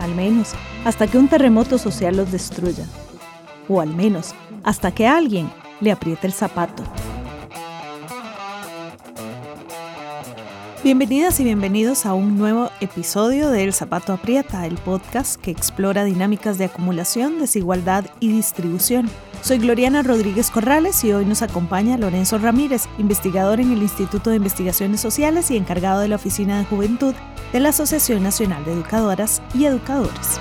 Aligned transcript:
al 0.00 0.14
menos 0.14 0.52
hasta 0.84 1.06
que 1.06 1.18
un 1.18 1.28
terremoto 1.28 1.78
social 1.78 2.16
los 2.16 2.32
destruya, 2.32 2.84
o 3.68 3.80
al 3.80 3.94
menos 3.94 4.34
hasta 4.64 4.90
que 4.92 5.06
alguien 5.06 5.50
le 5.80 5.92
apriete 5.92 6.26
el 6.26 6.32
zapato. 6.32 6.82
Bienvenidas 10.82 11.38
y 11.40 11.44
bienvenidos 11.44 12.06
a 12.06 12.14
un 12.14 12.38
nuevo 12.38 12.70
episodio 12.80 13.50
de 13.50 13.64
El 13.64 13.74
Zapato 13.74 14.14
Aprieta, 14.14 14.66
el 14.66 14.78
podcast 14.78 15.38
que 15.38 15.50
explora 15.50 16.04
dinámicas 16.04 16.56
de 16.56 16.64
acumulación, 16.64 17.38
desigualdad 17.38 18.06
y 18.18 18.32
distribución. 18.32 19.10
Soy 19.42 19.56
Gloriana 19.56 20.02
Rodríguez 20.02 20.50
Corrales 20.50 21.02
y 21.02 21.12
hoy 21.12 21.24
nos 21.24 21.40
acompaña 21.40 21.96
Lorenzo 21.96 22.36
Ramírez, 22.38 22.88
investigador 22.98 23.58
en 23.58 23.72
el 23.72 23.82
Instituto 23.82 24.28
de 24.30 24.36
Investigaciones 24.36 25.00
Sociales 25.00 25.50
y 25.50 25.56
encargado 25.56 26.00
de 26.00 26.08
la 26.08 26.16
Oficina 26.16 26.58
de 26.58 26.66
Juventud 26.66 27.14
de 27.52 27.60
la 27.60 27.70
Asociación 27.70 28.22
Nacional 28.22 28.64
de 28.66 28.74
Educadoras 28.74 29.42
y 29.54 29.64
Educadores. 29.64 30.38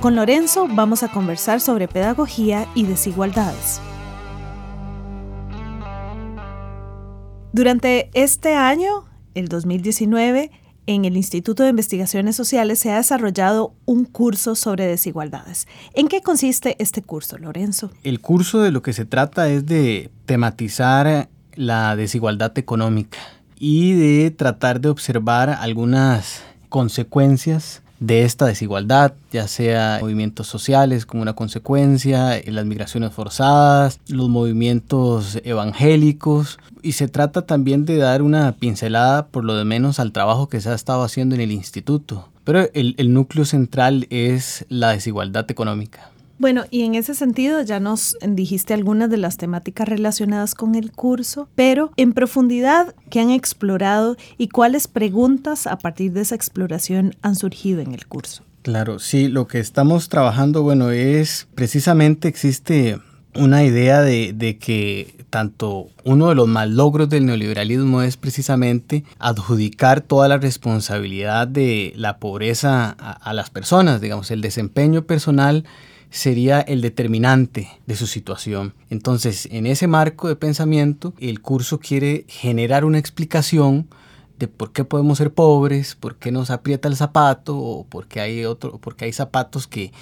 Con 0.00 0.16
Lorenzo 0.16 0.66
vamos 0.70 1.02
a 1.02 1.08
conversar 1.08 1.60
sobre 1.60 1.88
pedagogía 1.88 2.66
y 2.74 2.84
desigualdades. 2.84 3.80
Durante 7.52 8.10
este 8.14 8.54
año, 8.54 9.04
el 9.34 9.48
2019, 9.48 10.50
en 10.86 11.04
el 11.04 11.16
Instituto 11.16 11.62
de 11.62 11.70
Investigaciones 11.70 12.36
Sociales 12.36 12.78
se 12.78 12.92
ha 12.92 12.96
desarrollado 12.96 13.74
un 13.84 14.04
curso 14.04 14.54
sobre 14.54 14.86
desigualdades. 14.86 15.66
¿En 15.94 16.08
qué 16.08 16.22
consiste 16.22 16.76
este 16.78 17.02
curso, 17.02 17.38
Lorenzo? 17.38 17.90
El 18.02 18.20
curso 18.20 18.60
de 18.60 18.70
lo 18.70 18.82
que 18.82 18.92
se 18.92 19.04
trata 19.04 19.48
es 19.48 19.66
de 19.66 20.10
tematizar 20.26 21.28
la 21.54 21.96
desigualdad 21.96 22.56
económica 22.58 23.18
y 23.58 23.94
de 23.94 24.30
tratar 24.30 24.80
de 24.80 24.90
observar 24.90 25.50
algunas 25.50 26.42
consecuencias 26.68 27.82
de 28.00 28.24
esta 28.24 28.46
desigualdad, 28.46 29.14
ya 29.32 29.48
sea 29.48 29.98
movimientos 30.00 30.46
sociales 30.46 31.06
como 31.06 31.22
una 31.22 31.34
consecuencia, 31.34 32.40
las 32.46 32.66
migraciones 32.66 33.12
forzadas, 33.12 34.00
los 34.08 34.28
movimientos 34.28 35.38
evangélicos, 35.44 36.58
y 36.82 36.92
se 36.92 37.08
trata 37.08 37.42
también 37.42 37.84
de 37.84 37.96
dar 37.96 38.22
una 38.22 38.52
pincelada 38.52 39.26
por 39.26 39.44
lo 39.44 39.64
menos 39.64 39.98
al 39.98 40.12
trabajo 40.12 40.48
que 40.48 40.60
se 40.60 40.70
ha 40.70 40.74
estado 40.74 41.02
haciendo 41.02 41.34
en 41.34 41.40
el 41.40 41.52
instituto. 41.52 42.28
Pero 42.44 42.68
el, 42.74 42.94
el 42.98 43.12
núcleo 43.12 43.44
central 43.44 44.06
es 44.10 44.66
la 44.68 44.90
desigualdad 44.90 45.50
económica. 45.50 46.10
Bueno, 46.38 46.64
y 46.70 46.82
en 46.82 46.94
ese 46.94 47.14
sentido 47.14 47.62
ya 47.62 47.80
nos 47.80 48.16
dijiste 48.20 48.74
algunas 48.74 49.08
de 49.08 49.16
las 49.16 49.38
temáticas 49.38 49.88
relacionadas 49.88 50.54
con 50.54 50.74
el 50.74 50.92
curso, 50.92 51.48
pero 51.54 51.92
en 51.96 52.12
profundidad, 52.12 52.94
¿qué 53.08 53.20
han 53.20 53.30
explorado 53.30 54.16
y 54.36 54.48
cuáles 54.48 54.86
preguntas 54.86 55.66
a 55.66 55.78
partir 55.78 56.12
de 56.12 56.20
esa 56.20 56.34
exploración 56.34 57.14
han 57.22 57.36
surgido 57.36 57.80
en 57.80 57.94
el 57.94 58.06
curso? 58.06 58.42
Claro, 58.62 58.98
sí, 58.98 59.28
lo 59.28 59.46
que 59.46 59.60
estamos 59.60 60.08
trabajando, 60.08 60.62
bueno, 60.62 60.90
es 60.90 61.46
precisamente 61.54 62.28
existe 62.28 62.98
una 63.34 63.64
idea 63.64 64.02
de, 64.02 64.58
que 64.60 65.14
tanto 65.30 65.88
uno 66.04 66.28
de 66.28 66.34
los 66.34 66.48
logros 66.70 67.08
del 67.08 67.26
neoliberalismo 67.26 68.02
es 68.02 68.16
precisamente 68.16 69.04
adjudicar 69.18 70.00
toda 70.00 70.28
la 70.28 70.38
responsabilidad 70.38 71.48
de 71.48 71.92
la 71.96 72.18
pobreza 72.18 72.90
a 72.90 73.32
las 73.32 73.50
personas, 73.50 74.00
digamos, 74.00 74.30
el 74.30 74.40
desempeño 74.40 75.02
personal 75.02 75.64
sería 76.10 76.60
el 76.60 76.80
determinante 76.80 77.68
de 77.86 77.96
su 77.96 78.06
situación. 78.06 78.74
Entonces, 78.90 79.48
en 79.50 79.66
ese 79.66 79.86
marco 79.86 80.28
de 80.28 80.36
pensamiento, 80.36 81.14
el 81.18 81.40
curso 81.40 81.78
quiere 81.78 82.24
generar 82.28 82.84
una 82.84 82.98
explicación 82.98 83.88
de 84.38 84.48
por 84.48 84.72
qué 84.72 84.84
podemos 84.84 85.18
ser 85.18 85.32
pobres, 85.32 85.94
por 85.94 86.16
qué 86.16 86.30
nos 86.30 86.50
aprieta 86.50 86.88
el 86.88 86.96
zapato 86.96 87.56
o 87.56 87.84
por 87.84 88.06
qué 88.06 88.20
hay, 88.20 88.44
otro, 88.44 88.78
porque 88.78 89.06
hay 89.06 89.12
zapatos 89.12 89.66
que, 89.66 89.92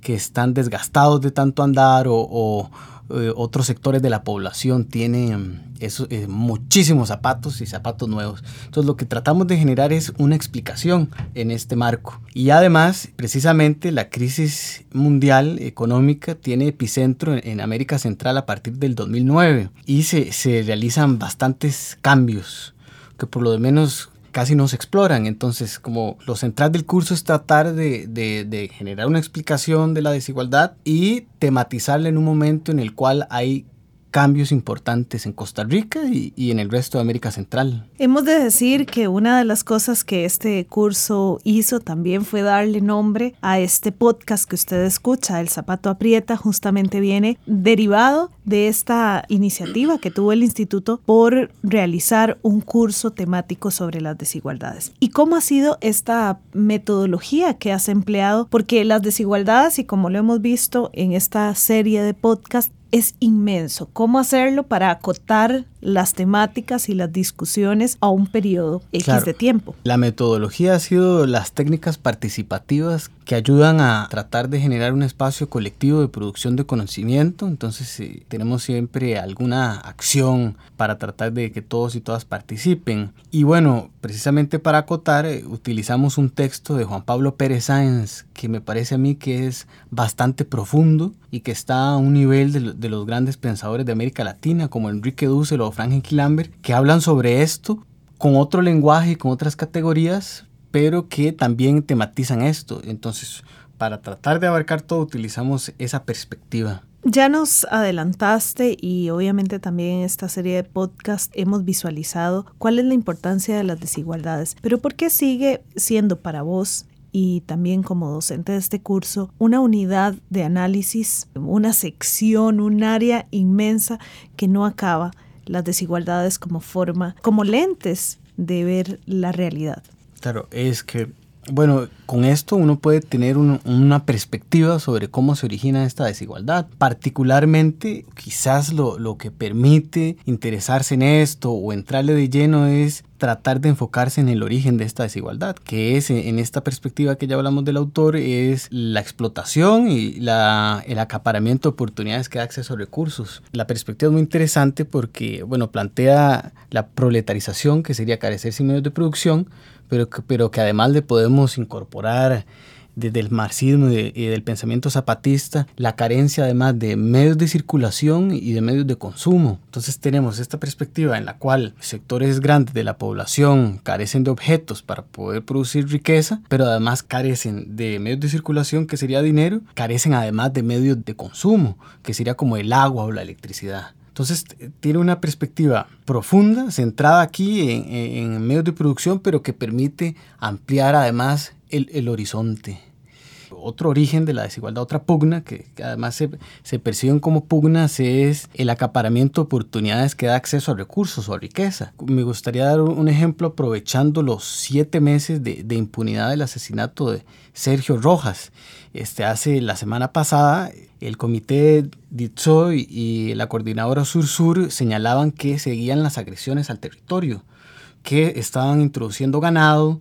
que 0.00 0.14
están 0.14 0.54
desgastados 0.54 1.20
de 1.20 1.30
tanto 1.30 1.62
andar 1.62 2.06
o, 2.08 2.70
eh, 3.14 3.32
otros 3.34 3.66
sectores 3.66 4.02
de 4.02 4.10
la 4.10 4.24
población 4.24 4.84
tienen 4.84 5.60
eso, 5.80 6.06
eh, 6.10 6.26
muchísimos 6.28 7.08
zapatos 7.08 7.60
y 7.60 7.66
zapatos 7.66 8.08
nuevos. 8.08 8.42
Entonces 8.64 8.86
lo 8.86 8.96
que 8.96 9.04
tratamos 9.04 9.46
de 9.46 9.58
generar 9.58 9.92
es 9.92 10.12
una 10.18 10.36
explicación 10.36 11.10
en 11.34 11.50
este 11.50 11.76
marco. 11.76 12.20
Y 12.34 12.50
además, 12.50 13.08
precisamente 13.16 13.92
la 13.92 14.08
crisis 14.08 14.84
mundial 14.92 15.58
económica 15.60 16.34
tiene 16.34 16.68
epicentro 16.68 17.34
en, 17.34 17.60
América 17.60 17.98
Central 17.98 18.38
a 18.38 18.46
partir 18.46 18.78
del 18.78 18.94
2009 18.94 19.70
y 19.86 20.02
se, 20.04 20.32
se 20.32 20.62
realizan 20.62 21.18
bastantes 21.18 21.96
cambios 22.00 22.74
que 23.18 23.26
por 23.26 23.42
lo 23.42 23.56
menos 23.58 24.11
casi 24.32 24.56
no 24.56 24.66
se 24.66 24.76
exploran. 24.76 25.26
Entonces, 25.26 25.78
como 25.78 26.18
lo 26.26 26.34
central 26.34 26.72
del 26.72 26.84
curso 26.84 27.14
es 27.14 27.22
tratar 27.22 27.74
de, 27.74 28.06
de, 28.08 28.70
generar 28.72 29.06
una 29.06 29.18
explicación 29.18 29.94
de 29.94 30.02
la 30.02 30.10
desigualdad 30.10 30.72
y 30.84 31.22
tematizarla 31.38 32.08
en 32.08 32.18
un 32.18 32.24
momento 32.24 32.72
en 32.72 32.80
el 32.80 32.94
cual 32.94 33.26
hay 33.30 33.66
cambios 34.12 34.52
importantes 34.52 35.26
en 35.26 35.32
Costa 35.32 35.64
Rica 35.64 36.00
y, 36.04 36.50
en 36.52 36.60
el 36.60 36.70
resto 36.70 36.98
de 36.98 37.02
América 37.02 37.30
Central. 37.32 37.88
Hemos 37.98 38.24
de 38.24 38.38
decir 38.38 38.86
que 38.86 39.08
una 39.08 39.38
de 39.38 39.44
las 39.44 39.64
cosas 39.64 40.04
que 40.04 40.26
este 40.26 40.64
curso 40.66 41.40
hizo 41.44 41.80
también 41.80 42.24
fue 42.24 42.42
darle 42.42 42.82
nombre 42.82 43.34
a 43.40 43.58
este 43.58 43.90
podcast 43.90 44.48
que 44.48 44.54
usted 44.54 44.84
escucha, 44.84 45.40
El 45.40 45.48
Zapato 45.48 45.88
Aprieta, 45.88 46.36
justamente 46.36 47.00
viene 47.00 47.38
derivado 47.46 48.30
de 48.44 48.68
esta 48.68 49.24
iniciativa 49.28 49.98
que 49.98 50.10
tuvo 50.10 50.32
el 50.32 50.42
instituto 50.42 51.00
por 51.06 51.50
realizar 51.62 52.38
un 52.42 52.60
curso 52.60 53.12
temático 53.12 53.70
sobre 53.70 54.02
las 54.02 54.18
desigualdades. 54.18 54.92
¿Y 55.00 55.08
cómo 55.08 55.36
ha 55.36 55.40
sido 55.40 55.78
esta 55.80 56.38
metodología 56.52 57.54
que 57.54 57.72
has 57.72 57.88
empleado? 57.88 58.46
Porque 58.50 58.84
las 58.84 59.00
desigualdades, 59.00 59.78
y 59.78 59.84
como 59.84 60.10
lo 60.10 60.18
hemos 60.18 60.42
visto 60.42 60.90
en 60.92 61.12
esta 61.12 61.54
serie 61.54 62.02
de 62.02 62.12
podcast, 62.12 62.72
es 62.92 63.16
inmenso. 63.18 63.88
¿Cómo 63.92 64.18
hacerlo 64.20 64.68
para 64.68 64.90
acotar 64.90 65.64
las 65.82 66.14
temáticas 66.14 66.88
y 66.88 66.94
las 66.94 67.12
discusiones 67.12 67.98
a 68.00 68.08
un 68.08 68.26
periodo 68.26 68.80
X 68.92 69.24
de 69.26 69.34
tiempo? 69.34 69.74
La 69.84 69.98
metodología 69.98 70.74
ha 70.74 70.78
sido 70.78 71.26
las 71.26 71.52
técnicas 71.52 71.98
participativas 71.98 73.10
que 73.24 73.34
ayudan 73.34 73.80
a 73.80 74.06
tratar 74.10 74.48
de 74.48 74.60
generar 74.60 74.92
un 74.92 75.02
espacio 75.02 75.48
colectivo 75.48 76.00
de 76.00 76.08
producción 76.08 76.56
de 76.56 76.64
conocimiento. 76.64 77.46
Entonces 77.46 78.00
eh, 78.00 78.24
tenemos 78.28 78.62
siempre 78.62 79.18
alguna 79.18 79.74
acción 79.74 80.56
para 80.76 80.98
tratar 80.98 81.32
de 81.32 81.52
que 81.52 81.62
todos 81.62 81.94
y 81.94 82.00
todas 82.00 82.24
participen. 82.24 83.12
Y 83.30 83.44
bueno, 83.44 83.90
precisamente 84.00 84.58
para 84.58 84.78
acotar, 84.78 85.26
eh, 85.26 85.44
utilizamos 85.46 86.18
un 86.18 86.30
texto 86.30 86.76
de 86.76 86.84
Juan 86.84 87.02
Pablo 87.02 87.36
Pérez 87.36 87.64
Sáenz 87.64 88.24
que 88.32 88.48
me 88.48 88.60
parece 88.60 88.94
a 88.94 88.98
mí 88.98 89.14
que 89.14 89.46
es 89.46 89.66
bastante 89.90 90.44
profundo 90.44 91.12
y 91.30 91.40
que 91.40 91.52
está 91.52 91.90
a 91.90 91.96
un 91.96 92.12
nivel 92.12 92.52
de, 92.52 92.72
de 92.72 92.88
los 92.88 93.06
grandes 93.06 93.36
pensadores 93.36 93.86
de 93.86 93.92
América 93.92 94.24
Latina 94.24 94.68
como 94.68 94.90
Enrique 94.90 95.26
Dussel 95.26 95.60
o 95.60 95.71
Frank 95.72 96.10
Lambert, 96.10 96.52
que 96.60 96.74
hablan 96.74 97.00
sobre 97.00 97.42
esto 97.42 97.84
con 98.18 98.36
otro 98.36 98.62
lenguaje 98.62 99.12
y 99.12 99.16
con 99.16 99.32
otras 99.32 99.56
categorías, 99.56 100.46
pero 100.70 101.08
que 101.08 101.32
también 101.32 101.82
tematizan 101.82 102.42
esto. 102.42 102.80
Entonces, 102.84 103.42
para 103.78 104.00
tratar 104.00 104.38
de 104.38 104.46
abarcar 104.46 104.80
todo, 104.80 105.00
utilizamos 105.00 105.72
esa 105.78 106.04
perspectiva. 106.04 106.82
Ya 107.04 107.28
nos 107.28 107.64
adelantaste 107.64 108.76
y 108.80 109.10
obviamente 109.10 109.58
también 109.58 109.98
en 109.98 110.04
esta 110.04 110.28
serie 110.28 110.54
de 110.54 110.62
podcast 110.62 111.32
hemos 111.34 111.64
visualizado 111.64 112.46
cuál 112.58 112.78
es 112.78 112.84
la 112.84 112.94
importancia 112.94 113.56
de 113.56 113.64
las 113.64 113.80
desigualdades, 113.80 114.56
pero 114.62 114.78
¿por 114.78 114.94
qué 114.94 115.10
sigue 115.10 115.64
siendo 115.74 116.20
para 116.20 116.42
vos 116.42 116.86
y 117.10 117.40
también 117.40 117.82
como 117.82 118.08
docente 118.08 118.52
de 118.52 118.58
este 118.58 118.80
curso 118.80 119.34
una 119.38 119.58
unidad 119.58 120.14
de 120.30 120.44
análisis, 120.44 121.26
una 121.34 121.72
sección, 121.72 122.60
un 122.60 122.84
área 122.84 123.26
inmensa 123.32 123.98
que 124.36 124.46
no 124.46 124.64
acaba 124.64 125.10
las 125.46 125.64
desigualdades 125.64 126.38
como 126.38 126.60
forma, 126.60 127.16
como 127.22 127.44
lentes 127.44 128.18
de 128.36 128.64
ver 128.64 129.00
la 129.06 129.32
realidad? 129.32 129.82
Claro, 130.20 130.46
es 130.50 130.84
que, 130.84 131.08
bueno, 131.50 131.88
con 132.06 132.24
esto 132.24 132.56
uno 132.56 132.78
puede 132.78 133.00
tener 133.00 133.36
una 133.36 134.04
perspectiva 134.04 134.78
sobre 134.78 135.08
cómo 135.08 135.34
se 135.34 135.46
origina 135.46 135.84
esta 135.84 136.04
desigualdad. 136.04 136.66
Particularmente, 136.78 138.06
quizás 138.14 138.72
lo, 138.72 138.98
lo 138.98 139.18
que 139.18 139.30
permite 139.30 140.16
interesarse 140.24 140.94
en 140.94 141.02
esto 141.02 141.50
o 141.52 141.72
entrarle 141.72 142.14
de 142.14 142.28
lleno 142.28 142.66
es 142.66 143.04
tratar 143.22 143.60
de 143.60 143.68
enfocarse 143.68 144.20
en 144.20 144.28
el 144.28 144.42
origen 144.42 144.78
de 144.78 144.84
esta 144.84 145.04
desigualdad, 145.04 145.54
que 145.54 145.96
es 145.96 146.10
en 146.10 146.40
esta 146.40 146.64
perspectiva 146.64 147.14
que 147.14 147.28
ya 147.28 147.36
hablamos 147.36 147.64
del 147.64 147.76
autor, 147.76 148.16
es 148.16 148.66
la 148.72 148.98
explotación 148.98 149.88
y 149.88 150.14
la, 150.14 150.82
el 150.88 150.98
acaparamiento 150.98 151.68
de 151.68 151.74
oportunidades 151.74 152.28
que 152.28 152.38
da 152.38 152.44
acceso 152.44 152.74
a 152.74 152.76
recursos. 152.76 153.44
La 153.52 153.68
perspectiva 153.68 154.08
es 154.08 154.12
muy 154.12 154.22
interesante 154.22 154.84
porque, 154.84 155.44
bueno, 155.44 155.70
plantea 155.70 156.52
la 156.70 156.88
proletarización, 156.88 157.84
que 157.84 157.94
sería 157.94 158.18
carecer 158.18 158.52
sin 158.52 158.66
medios 158.66 158.82
de 158.82 158.90
producción, 158.90 159.48
pero, 159.88 160.08
pero 160.26 160.50
que 160.50 160.60
además 160.60 160.90
le 160.90 161.02
podemos 161.02 161.58
incorporar 161.58 162.44
desde 162.94 163.20
el 163.20 163.30
marxismo 163.30 163.88
y, 163.90 164.26
del 164.26 164.42
pensamiento 164.42 164.90
zapatista, 164.90 165.66
la 165.76 165.96
carencia 165.96 166.44
además 166.44 166.78
de 166.78 166.96
medios 166.96 167.38
de 167.38 167.48
circulación 167.48 168.32
y 168.32 168.52
de 168.52 168.60
medios 168.60 168.86
de 168.86 168.96
consumo. 168.96 169.58
Entonces 169.66 169.98
tenemos 169.98 170.38
esta 170.38 170.58
perspectiva 170.58 171.18
en 171.18 171.24
la 171.24 171.38
cual 171.38 171.74
sectores 171.80 172.40
grandes 172.40 172.74
de 172.74 172.84
la 172.84 172.98
población 172.98 173.80
carecen 173.82 174.24
de 174.24 174.30
objetos 174.30 174.82
para 174.82 175.04
poder 175.04 175.44
producir 175.44 175.88
riqueza, 175.88 176.40
pero 176.48 176.64
además 176.66 177.02
carecen 177.02 177.76
de 177.76 177.98
medios 177.98 178.20
de 178.20 178.28
circulación, 178.28 178.86
que 178.86 178.96
sería 178.96 179.22
dinero, 179.22 179.60
carecen 179.74 180.14
además 180.14 180.52
de 180.52 180.62
medios 180.62 181.04
de 181.04 181.16
consumo, 181.16 181.78
que 182.02 182.14
sería 182.14 182.34
como 182.34 182.56
el 182.56 182.72
agua 182.72 183.04
o 183.04 183.12
la 183.12 183.22
electricidad. 183.22 183.92
Entonces 184.12 184.44
tiene 184.80 184.98
una 184.98 185.22
perspectiva 185.22 185.86
profunda, 186.04 186.70
centrada 186.70 187.22
aquí 187.22 187.70
en, 187.70 188.46
medios 188.46 188.64
de 188.64 188.72
producción, 188.72 189.20
pero 189.20 189.42
que 189.42 189.54
permite 189.54 190.16
ampliar 190.38 190.94
además 190.94 191.54
el, 191.72 192.08
horizonte. 192.08 192.80
Otro 193.50 193.90
origen 193.90 194.24
de 194.24 194.32
la 194.32 194.44
desigualdad, 194.44 194.82
otra 194.82 195.02
pugna, 195.02 195.42
que, 195.42 195.66
además 195.82 196.14
se, 196.14 196.78
perciben 196.78 197.20
como 197.20 197.44
pugnas, 197.44 198.00
es 198.00 198.48
el 198.54 198.70
acaparamiento 198.70 199.42
de 199.42 199.46
oportunidades 199.46 200.14
que 200.14 200.26
da 200.26 200.36
acceso 200.36 200.72
a 200.72 200.76
recursos 200.76 201.28
o 201.28 201.34
a 201.34 201.38
riqueza. 201.38 201.92
Me 202.06 202.22
gustaría 202.22 202.64
dar 202.64 202.80
un 202.80 203.08
ejemplo 203.08 203.48
aprovechando 203.48 204.22
los 204.22 204.44
siete 204.44 205.00
meses 205.00 205.42
de, 205.42 205.74
impunidad 205.74 206.30
del 206.30 206.42
asesinato 206.42 207.10
de 207.10 207.24
Sergio 207.52 207.98
Rojas. 207.98 208.52
Este, 208.94 209.24
hace 209.24 209.60
la 209.60 209.76
semana 209.76 210.12
pasada, 210.12 210.70
el 211.00 211.16
comité 211.16 211.88
DITSOY 212.10 212.86
y 212.88 213.34
la 213.34 213.48
coordinadora 213.48 214.04
Sur-Sur 214.04 214.70
señalaban 214.70 215.30
que 215.30 215.58
seguían 215.58 216.02
las 216.02 216.16
agresiones 216.16 216.70
al 216.70 216.78
territorio, 216.78 217.42
que 218.02 218.34
estaban 218.36 218.80
introduciendo 218.80 219.40
ganado, 219.40 220.00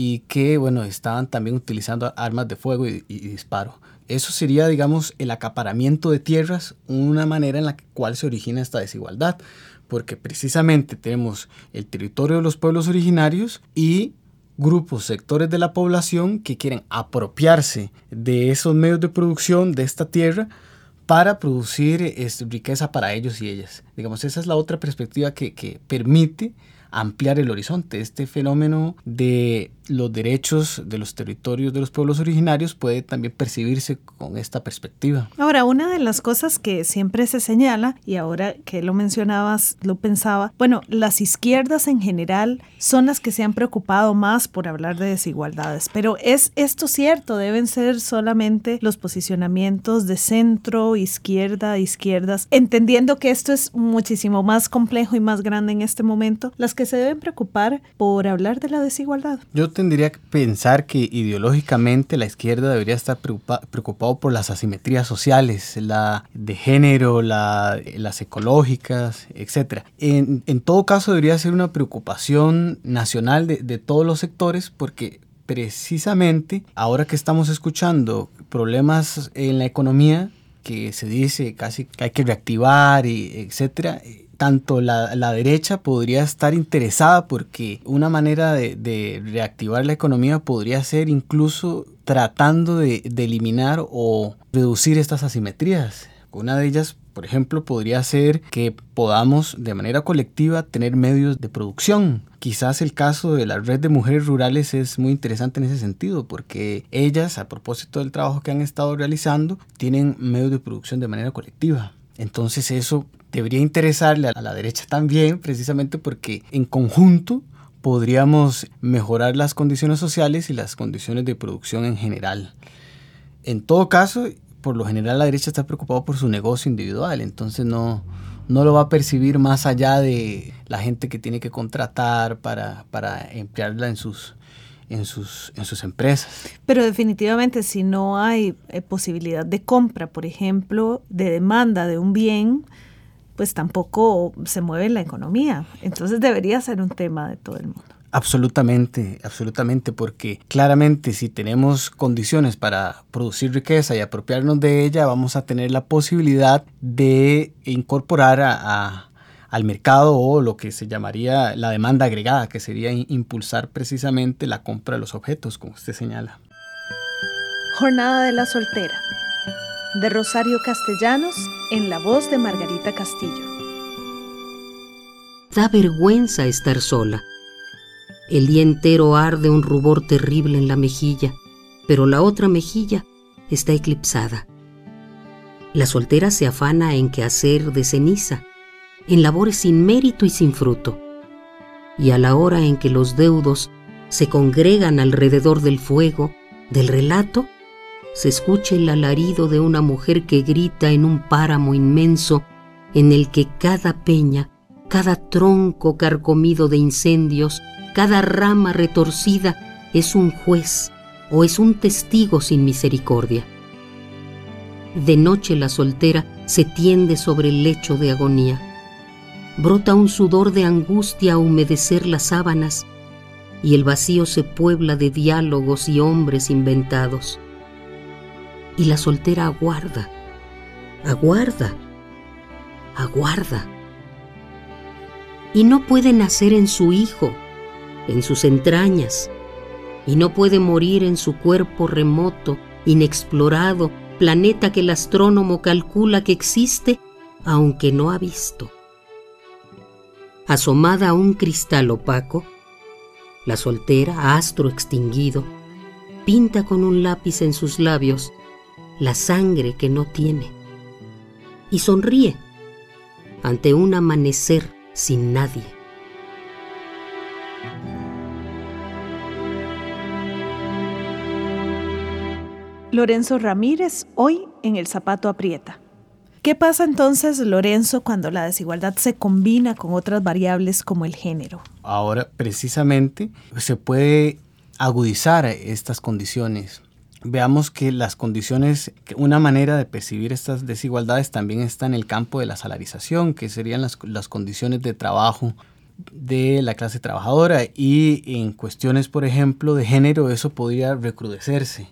y 0.00 0.20
que, 0.28 0.58
bueno, 0.58 0.84
estaban 0.84 1.26
también 1.26 1.56
utilizando 1.56 2.14
armas 2.16 2.46
de 2.46 2.54
fuego 2.54 2.86
y, 2.86 3.00
disparo. 3.08 3.80
Eso 4.06 4.30
sería, 4.30 4.68
digamos, 4.68 5.12
el 5.18 5.32
acaparamiento 5.32 6.12
de 6.12 6.20
tierras, 6.20 6.76
una 6.86 7.26
manera 7.26 7.58
en 7.58 7.64
la 7.64 7.76
cual 7.94 8.14
se 8.14 8.26
origina 8.26 8.60
esta 8.60 8.78
desigualdad, 8.78 9.38
porque 9.88 10.16
precisamente 10.16 10.94
tenemos 10.94 11.48
el 11.72 11.84
territorio 11.84 12.36
de 12.36 12.44
los 12.44 12.56
pueblos 12.56 12.86
originarios 12.86 13.60
y 13.74 14.12
grupos, 14.56 15.04
sectores 15.04 15.50
de 15.50 15.58
la 15.58 15.72
población 15.72 16.38
que 16.38 16.56
quieren 16.56 16.84
apropiarse 16.90 17.90
de 18.12 18.52
esos 18.52 18.76
medios 18.76 19.00
de 19.00 19.08
producción 19.08 19.72
de 19.72 19.82
esta 19.82 20.04
tierra 20.04 20.48
para 21.06 21.40
producir 21.40 22.02
es, 22.02 22.48
riqueza 22.48 22.92
para 22.92 23.14
ellos 23.14 23.42
y 23.42 23.48
ellas. 23.48 23.82
Digamos, 23.96 24.22
esa 24.22 24.38
es 24.38 24.46
la 24.46 24.54
otra 24.54 24.78
perspectiva 24.78 25.34
que, 25.34 25.54
que 25.54 25.80
permite 25.88 26.52
ampliar 26.90 27.38
el 27.38 27.50
horizonte. 27.50 28.00
Este 28.00 28.26
fenómeno 28.26 28.96
de 29.04 29.70
los 29.88 30.12
derechos 30.12 30.82
de 30.86 30.98
los 30.98 31.14
territorios 31.14 31.72
de 31.72 31.80
los 31.80 31.90
pueblos 31.90 32.20
originarios 32.20 32.74
puede 32.74 33.02
también 33.02 33.32
percibirse 33.36 33.98
con 34.18 34.36
esta 34.36 34.62
perspectiva. 34.62 35.28
Ahora, 35.38 35.64
una 35.64 35.88
de 35.88 35.98
las 35.98 36.20
cosas 36.20 36.58
que 36.58 36.84
siempre 36.84 37.26
se 37.26 37.40
señala, 37.40 37.96
y 38.06 38.16
ahora 38.16 38.54
que 38.64 38.82
lo 38.82 38.94
mencionabas, 38.94 39.76
lo 39.82 39.96
pensaba, 39.96 40.52
bueno, 40.58 40.82
las 40.88 41.20
izquierdas 41.20 41.88
en 41.88 42.00
general 42.00 42.62
son 42.78 43.06
las 43.06 43.20
que 43.20 43.32
se 43.32 43.42
han 43.42 43.54
preocupado 43.54 44.14
más 44.14 44.48
por 44.48 44.68
hablar 44.68 44.96
de 44.96 45.06
desigualdades, 45.06 45.88
pero 45.92 46.16
¿es 46.18 46.52
esto 46.56 46.88
cierto? 46.88 47.36
¿Deben 47.36 47.66
ser 47.66 48.00
solamente 48.00 48.78
los 48.82 48.96
posicionamientos 48.96 50.06
de 50.06 50.16
centro, 50.16 50.96
izquierda, 50.96 51.78
izquierdas, 51.78 52.46
entendiendo 52.50 53.18
que 53.18 53.30
esto 53.30 53.52
es 53.52 53.74
muchísimo 53.74 54.42
más 54.42 54.68
complejo 54.68 55.16
y 55.16 55.20
más 55.20 55.42
grande 55.42 55.72
en 55.72 55.82
este 55.82 56.02
momento, 56.02 56.52
las 56.56 56.74
que 56.74 56.86
se 56.86 56.96
deben 56.96 57.20
preocupar 57.20 57.80
por 57.96 58.26
hablar 58.26 58.60
de 58.60 58.68
la 58.68 58.80
desigualdad? 58.80 59.40
Yo 59.52 59.70
tendría 59.78 60.10
que 60.10 60.18
pensar 60.18 60.86
que 60.86 60.98
ideológicamente 60.98 62.16
la 62.16 62.26
izquierda 62.26 62.72
debería 62.72 62.96
estar 62.96 63.16
preocupado 63.16 64.18
por 64.18 64.32
las 64.32 64.50
asimetrías 64.50 65.06
sociales, 65.06 65.76
la 65.76 66.24
de 66.34 66.56
género, 66.56 67.22
la, 67.22 67.80
las 67.94 68.20
ecológicas, 68.20 69.28
etc. 69.36 69.84
En, 69.98 70.42
en, 70.46 70.60
todo 70.60 70.84
caso 70.84 71.12
debería 71.12 71.38
ser 71.38 71.52
una 71.52 71.72
preocupación 71.72 72.80
nacional 72.82 73.46
de, 73.46 73.58
de 73.58 73.78
todos 73.78 74.04
los 74.04 74.18
sectores 74.18 74.70
porque 74.76 75.20
precisamente 75.46 76.64
ahora 76.74 77.04
que 77.04 77.14
estamos 77.14 77.48
escuchando 77.48 78.30
problemas 78.48 79.30
en 79.34 79.60
la 79.60 79.64
economía, 79.64 80.32
que 80.64 80.92
se 80.92 81.06
dice 81.06 81.54
casi 81.54 81.84
que 81.84 82.02
hay 82.02 82.10
que 82.10 82.24
reactivar 82.24 83.06
y 83.06 83.46
etcétera, 83.46 84.02
tanto 84.38 84.80
la, 84.80 85.14
la, 85.16 85.32
derecha 85.32 85.82
podría 85.82 86.22
estar 86.22 86.54
interesada 86.54 87.26
porque 87.26 87.80
una 87.84 88.08
manera 88.08 88.54
de, 88.54 88.76
de, 88.76 89.20
reactivar 89.22 89.84
la 89.84 89.92
economía 89.92 90.38
podría 90.38 90.82
ser 90.84 91.08
incluso 91.08 91.84
tratando 92.04 92.78
de, 92.78 93.02
de, 93.04 93.24
eliminar 93.24 93.84
o 93.90 94.36
reducir 94.52 94.96
estas 94.96 95.24
asimetrías. 95.24 96.08
Una 96.30 96.56
de 96.56 96.66
ellas, 96.66 96.96
por 97.14 97.24
ejemplo, 97.24 97.64
podría 97.64 98.00
ser 98.04 98.40
que 98.42 98.74
podamos 98.94 99.56
de 99.58 99.74
manera 99.74 100.02
colectiva 100.02 100.62
tener 100.62 100.94
medios 100.94 101.40
de 101.40 101.48
producción. 101.48 102.22
Quizás 102.38 102.80
el 102.80 102.94
caso 102.94 103.34
de 103.34 103.44
la 103.44 103.58
red 103.58 103.80
de 103.80 103.88
mujeres 103.88 104.26
rurales 104.26 104.72
es 104.72 105.00
muy 105.00 105.10
interesante 105.10 105.58
en 105.58 105.66
ese 105.66 105.78
sentido 105.78 106.28
porque 106.28 106.84
ellas, 106.92 107.38
a 107.38 107.48
propósito 107.48 107.98
del 107.98 108.12
trabajo 108.12 108.40
que 108.40 108.52
han 108.52 108.60
estado 108.60 108.94
realizando, 108.94 109.58
tienen 109.78 110.16
medios 110.20 110.52
de 110.52 110.60
producción 110.60 111.00
de 111.00 111.08
manera 111.08 111.32
colectiva. 111.32 111.92
Entonces 112.18 112.70
eso 112.70 113.06
debería 113.32 113.60
interesarle 113.60 114.28
a 114.28 114.42
la 114.42 114.52
derecha 114.52 114.84
también, 114.88 115.38
precisamente 115.38 115.98
porque 115.98 116.42
en 116.50 116.64
conjunto 116.64 117.42
podríamos 117.80 118.66
mejorar 118.80 119.36
las 119.36 119.54
condiciones 119.54 120.00
sociales 120.00 120.50
y 120.50 120.52
las 120.52 120.76
condiciones 120.76 121.24
de 121.24 121.36
producción 121.36 121.84
en 121.84 121.96
general. 121.96 122.54
En 123.44 123.62
todo 123.62 123.88
caso, 123.88 124.26
por 124.60 124.76
lo 124.76 124.84
general 124.84 125.18
la 125.18 125.24
derecha 125.24 125.48
está 125.48 125.64
preocupada 125.64 126.04
por 126.04 126.16
su 126.16 126.28
negocio 126.28 126.68
individual, 126.68 127.20
entonces 127.20 127.64
no, 127.64 128.02
no 128.48 128.64
lo 128.64 128.74
va 128.74 128.82
a 128.82 128.88
percibir 128.88 129.38
más 129.38 129.64
allá 129.64 130.00
de 130.00 130.52
la 130.66 130.78
gente 130.78 131.08
que 131.08 131.18
tiene 131.18 131.38
que 131.38 131.50
contratar 131.50 132.38
para, 132.38 132.84
para 132.90 133.30
emplearla 133.30 133.88
en 133.88 133.96
sus, 133.96 134.34
en 134.88 135.04
sus, 135.04 135.52
en 135.56 135.64
sus 135.64 135.84
empresas. 135.84 136.48
Pero 136.66 136.84
definitivamente 136.84 137.62
si 137.62 137.82
no 137.82 138.18
hay 138.18 138.54
eh, 138.68 138.82
posibilidad 138.82 139.44
de 139.44 139.62
compra, 139.62 140.08
por 140.08 140.26
ejemplo, 140.26 141.02
de 141.08 141.30
demanda 141.30 141.86
de 141.86 141.98
un 141.98 142.12
bien, 142.12 142.64
pues 143.36 143.54
tampoco 143.54 144.32
se 144.44 144.60
mueve 144.60 144.88
la 144.88 145.00
economía. 145.00 145.66
Entonces 145.82 146.20
debería 146.20 146.60
ser 146.60 146.80
un 146.80 146.88
tema 146.88 147.28
de 147.28 147.36
todo 147.36 147.56
el 147.56 147.66
mundo. 147.66 147.82
Absolutamente, 148.10 149.18
absolutamente, 149.22 149.92
porque 149.92 150.40
claramente 150.48 151.12
si 151.12 151.28
tenemos 151.28 151.90
condiciones 151.90 152.56
para 152.56 153.04
producir 153.10 153.52
riqueza 153.52 153.94
y 153.94 154.00
apropiarnos 154.00 154.58
de 154.60 154.86
ella, 154.86 155.04
vamos 155.06 155.36
a 155.36 155.44
tener 155.44 155.70
la 155.70 155.84
posibilidad 155.84 156.64
de 156.80 157.52
incorporar 157.64 158.40
a, 158.40 159.07
al 159.48 159.64
mercado 159.64 160.16
o 160.18 160.40
lo 160.40 160.56
que 160.56 160.72
se 160.72 160.86
llamaría 160.86 161.56
la 161.56 161.70
demanda 161.70 162.06
agregada, 162.06 162.48
que 162.48 162.60
sería 162.60 162.92
impulsar 162.92 163.68
precisamente 163.68 164.46
la 164.46 164.62
compra 164.62 164.96
de 164.96 165.00
los 165.00 165.14
objetos, 165.14 165.58
como 165.58 165.74
usted 165.74 165.92
señala. 165.92 166.40
Jornada 167.78 168.24
de 168.24 168.32
la 168.32 168.44
soltera 168.44 168.94
de 169.94 170.10
Rosario 170.10 170.58
Castellanos 170.64 171.34
en 171.70 171.88
la 171.88 171.98
voz 171.98 172.30
de 172.30 172.38
Margarita 172.38 172.94
Castillo. 172.94 173.44
Da 175.54 175.68
vergüenza 175.68 176.46
estar 176.46 176.80
sola. 176.80 177.22
El 178.28 178.46
día 178.46 178.62
entero 178.62 179.16
arde 179.16 179.48
un 179.48 179.62
rubor 179.62 180.06
terrible 180.06 180.58
en 180.58 180.68
la 180.68 180.76
mejilla, 180.76 181.32
pero 181.86 182.06
la 182.06 182.20
otra 182.20 182.48
mejilla 182.48 183.04
está 183.50 183.72
eclipsada. 183.72 184.46
La 185.72 185.86
soltera 185.86 186.30
se 186.30 186.46
afana 186.46 186.94
en 186.94 187.10
quehacer 187.10 187.72
de 187.72 187.84
ceniza, 187.84 188.44
en 189.08 189.22
labores 189.22 189.56
sin 189.56 189.84
mérito 189.84 190.26
y 190.26 190.30
sin 190.30 190.52
fruto. 190.52 190.98
Y 191.98 192.10
a 192.10 192.18
la 192.18 192.36
hora 192.36 192.64
en 192.64 192.76
que 192.76 192.90
los 192.90 193.16
deudos 193.16 193.70
se 194.08 194.28
congregan 194.28 195.00
alrededor 195.00 195.60
del 195.60 195.78
fuego, 195.78 196.32
del 196.70 196.88
relato, 196.88 197.46
se 198.14 198.28
escucha 198.28 198.74
el 198.74 198.88
alarido 198.88 199.48
de 199.48 199.60
una 199.60 199.80
mujer 199.80 200.24
que 200.26 200.42
grita 200.42 200.90
en 200.90 201.04
un 201.04 201.28
páramo 201.28 201.74
inmenso 201.74 202.42
en 202.94 203.12
el 203.12 203.30
que 203.30 203.46
cada 203.58 204.04
peña, 204.04 204.50
cada 204.88 205.16
tronco 205.16 205.96
carcomido 205.96 206.68
de 206.68 206.78
incendios, 206.78 207.62
cada 207.94 208.22
rama 208.22 208.72
retorcida 208.72 209.88
es 209.92 210.14
un 210.14 210.30
juez 210.30 210.90
o 211.30 211.44
es 211.44 211.58
un 211.58 211.74
testigo 211.74 212.40
sin 212.40 212.64
misericordia. 212.64 213.44
De 214.94 215.16
noche 215.16 215.54
la 215.54 215.68
soltera 215.68 216.24
se 216.46 216.64
tiende 216.64 217.16
sobre 217.16 217.50
el 217.50 217.62
lecho 217.62 217.96
de 217.96 218.10
agonía. 218.10 218.67
Brota 219.58 219.96
un 219.96 220.08
sudor 220.08 220.52
de 220.52 220.64
angustia 220.64 221.32
a 221.32 221.38
humedecer 221.38 222.06
las 222.06 222.22
sábanas 222.24 222.86
y 223.60 223.74
el 223.74 223.82
vacío 223.82 224.24
se 224.24 224.44
puebla 224.44 224.94
de 224.94 225.10
diálogos 225.10 225.88
y 225.88 225.98
hombres 225.98 226.48
inventados. 226.48 227.40
Y 228.76 228.84
la 228.84 228.96
soltera 228.96 229.46
aguarda, 229.46 230.08
aguarda, 231.04 231.74
aguarda. 232.94 233.66
Y 235.52 235.64
no 235.64 235.84
puede 235.86 236.12
nacer 236.12 236.52
en 236.52 236.68
su 236.68 236.92
hijo, 236.92 237.32
en 238.06 238.22
sus 238.22 238.44
entrañas, 238.44 239.28
y 240.06 240.14
no 240.14 240.32
puede 240.34 240.60
morir 240.60 241.02
en 241.02 241.16
su 241.16 241.36
cuerpo 241.36 241.88
remoto, 241.88 242.56
inexplorado, 242.86 243.90
planeta 244.20 244.70
que 244.70 244.80
el 244.80 244.90
astrónomo 244.90 245.62
calcula 245.62 246.22
que 246.22 246.30
existe, 246.30 247.00
aunque 247.44 247.90
no 247.90 248.12
ha 248.12 248.18
visto. 248.18 248.70
Asomada 250.48 251.10
a 251.10 251.12
un 251.12 251.34
cristal 251.34 251.90
opaco, 251.90 252.42
la 253.44 253.58
soltera, 253.58 254.34
astro 254.34 254.70
extinguido, 254.70 255.44
pinta 256.24 256.64
con 256.64 256.84
un 256.84 257.02
lápiz 257.02 257.42
en 257.42 257.52
sus 257.52 257.78
labios 257.78 258.32
la 258.98 259.14
sangre 259.14 259.76
que 259.76 259.90
no 259.90 260.06
tiene 260.06 260.50
y 261.70 261.80
sonríe 261.80 262.34
ante 263.42 263.74
un 263.74 263.92
amanecer 263.92 264.74
sin 264.94 265.34
nadie. 265.34 265.64
Lorenzo 272.90 273.38
Ramírez, 273.38 274.06
hoy 274.14 274.48
en 274.62 274.76
El 274.76 274.86
Zapato 274.86 275.28
Aprieta. 275.28 275.78
¿Qué 276.42 276.54
pasa 276.54 276.84
entonces, 276.84 277.38
Lorenzo, 277.38 278.02
cuando 278.02 278.30
la 278.30 278.44
desigualdad 278.44 278.96
se 278.96 279.14
combina 279.14 279.74
con 279.74 279.94
otras 279.94 280.22
variables 280.22 280.82
como 280.82 281.04
el 281.04 281.16
género? 281.16 281.60
Ahora, 281.82 282.28
precisamente, 282.36 283.30
se 283.56 283.76
puede 283.76 284.38
agudizar 284.78 285.46
estas 285.46 286.00
condiciones. 286.00 286.82
Veamos 287.24 287.72
que 287.72 287.90
las 287.90 288.14
condiciones, 288.14 288.92
una 289.16 289.40
manera 289.40 289.76
de 289.76 289.84
percibir 289.84 290.32
estas 290.32 290.66
desigualdades 290.66 291.32
también 291.32 291.60
está 291.60 291.86
en 291.86 291.94
el 291.94 292.06
campo 292.06 292.38
de 292.38 292.46
la 292.46 292.56
salarización, 292.56 293.34
que 293.34 293.48
serían 293.48 293.80
las, 293.80 293.98
las 294.02 294.28
condiciones 294.28 294.82
de 294.82 294.94
trabajo 294.94 295.54
de 296.12 296.62
la 296.62 296.74
clase 296.74 297.00
trabajadora 297.00 297.64
y 297.74 298.22
en 298.24 298.52
cuestiones, 298.52 299.08
por 299.08 299.24
ejemplo, 299.24 299.74
de 299.74 299.84
género, 299.84 300.30
eso 300.30 300.50
podría 300.50 300.94
recrudecerse 300.94 301.88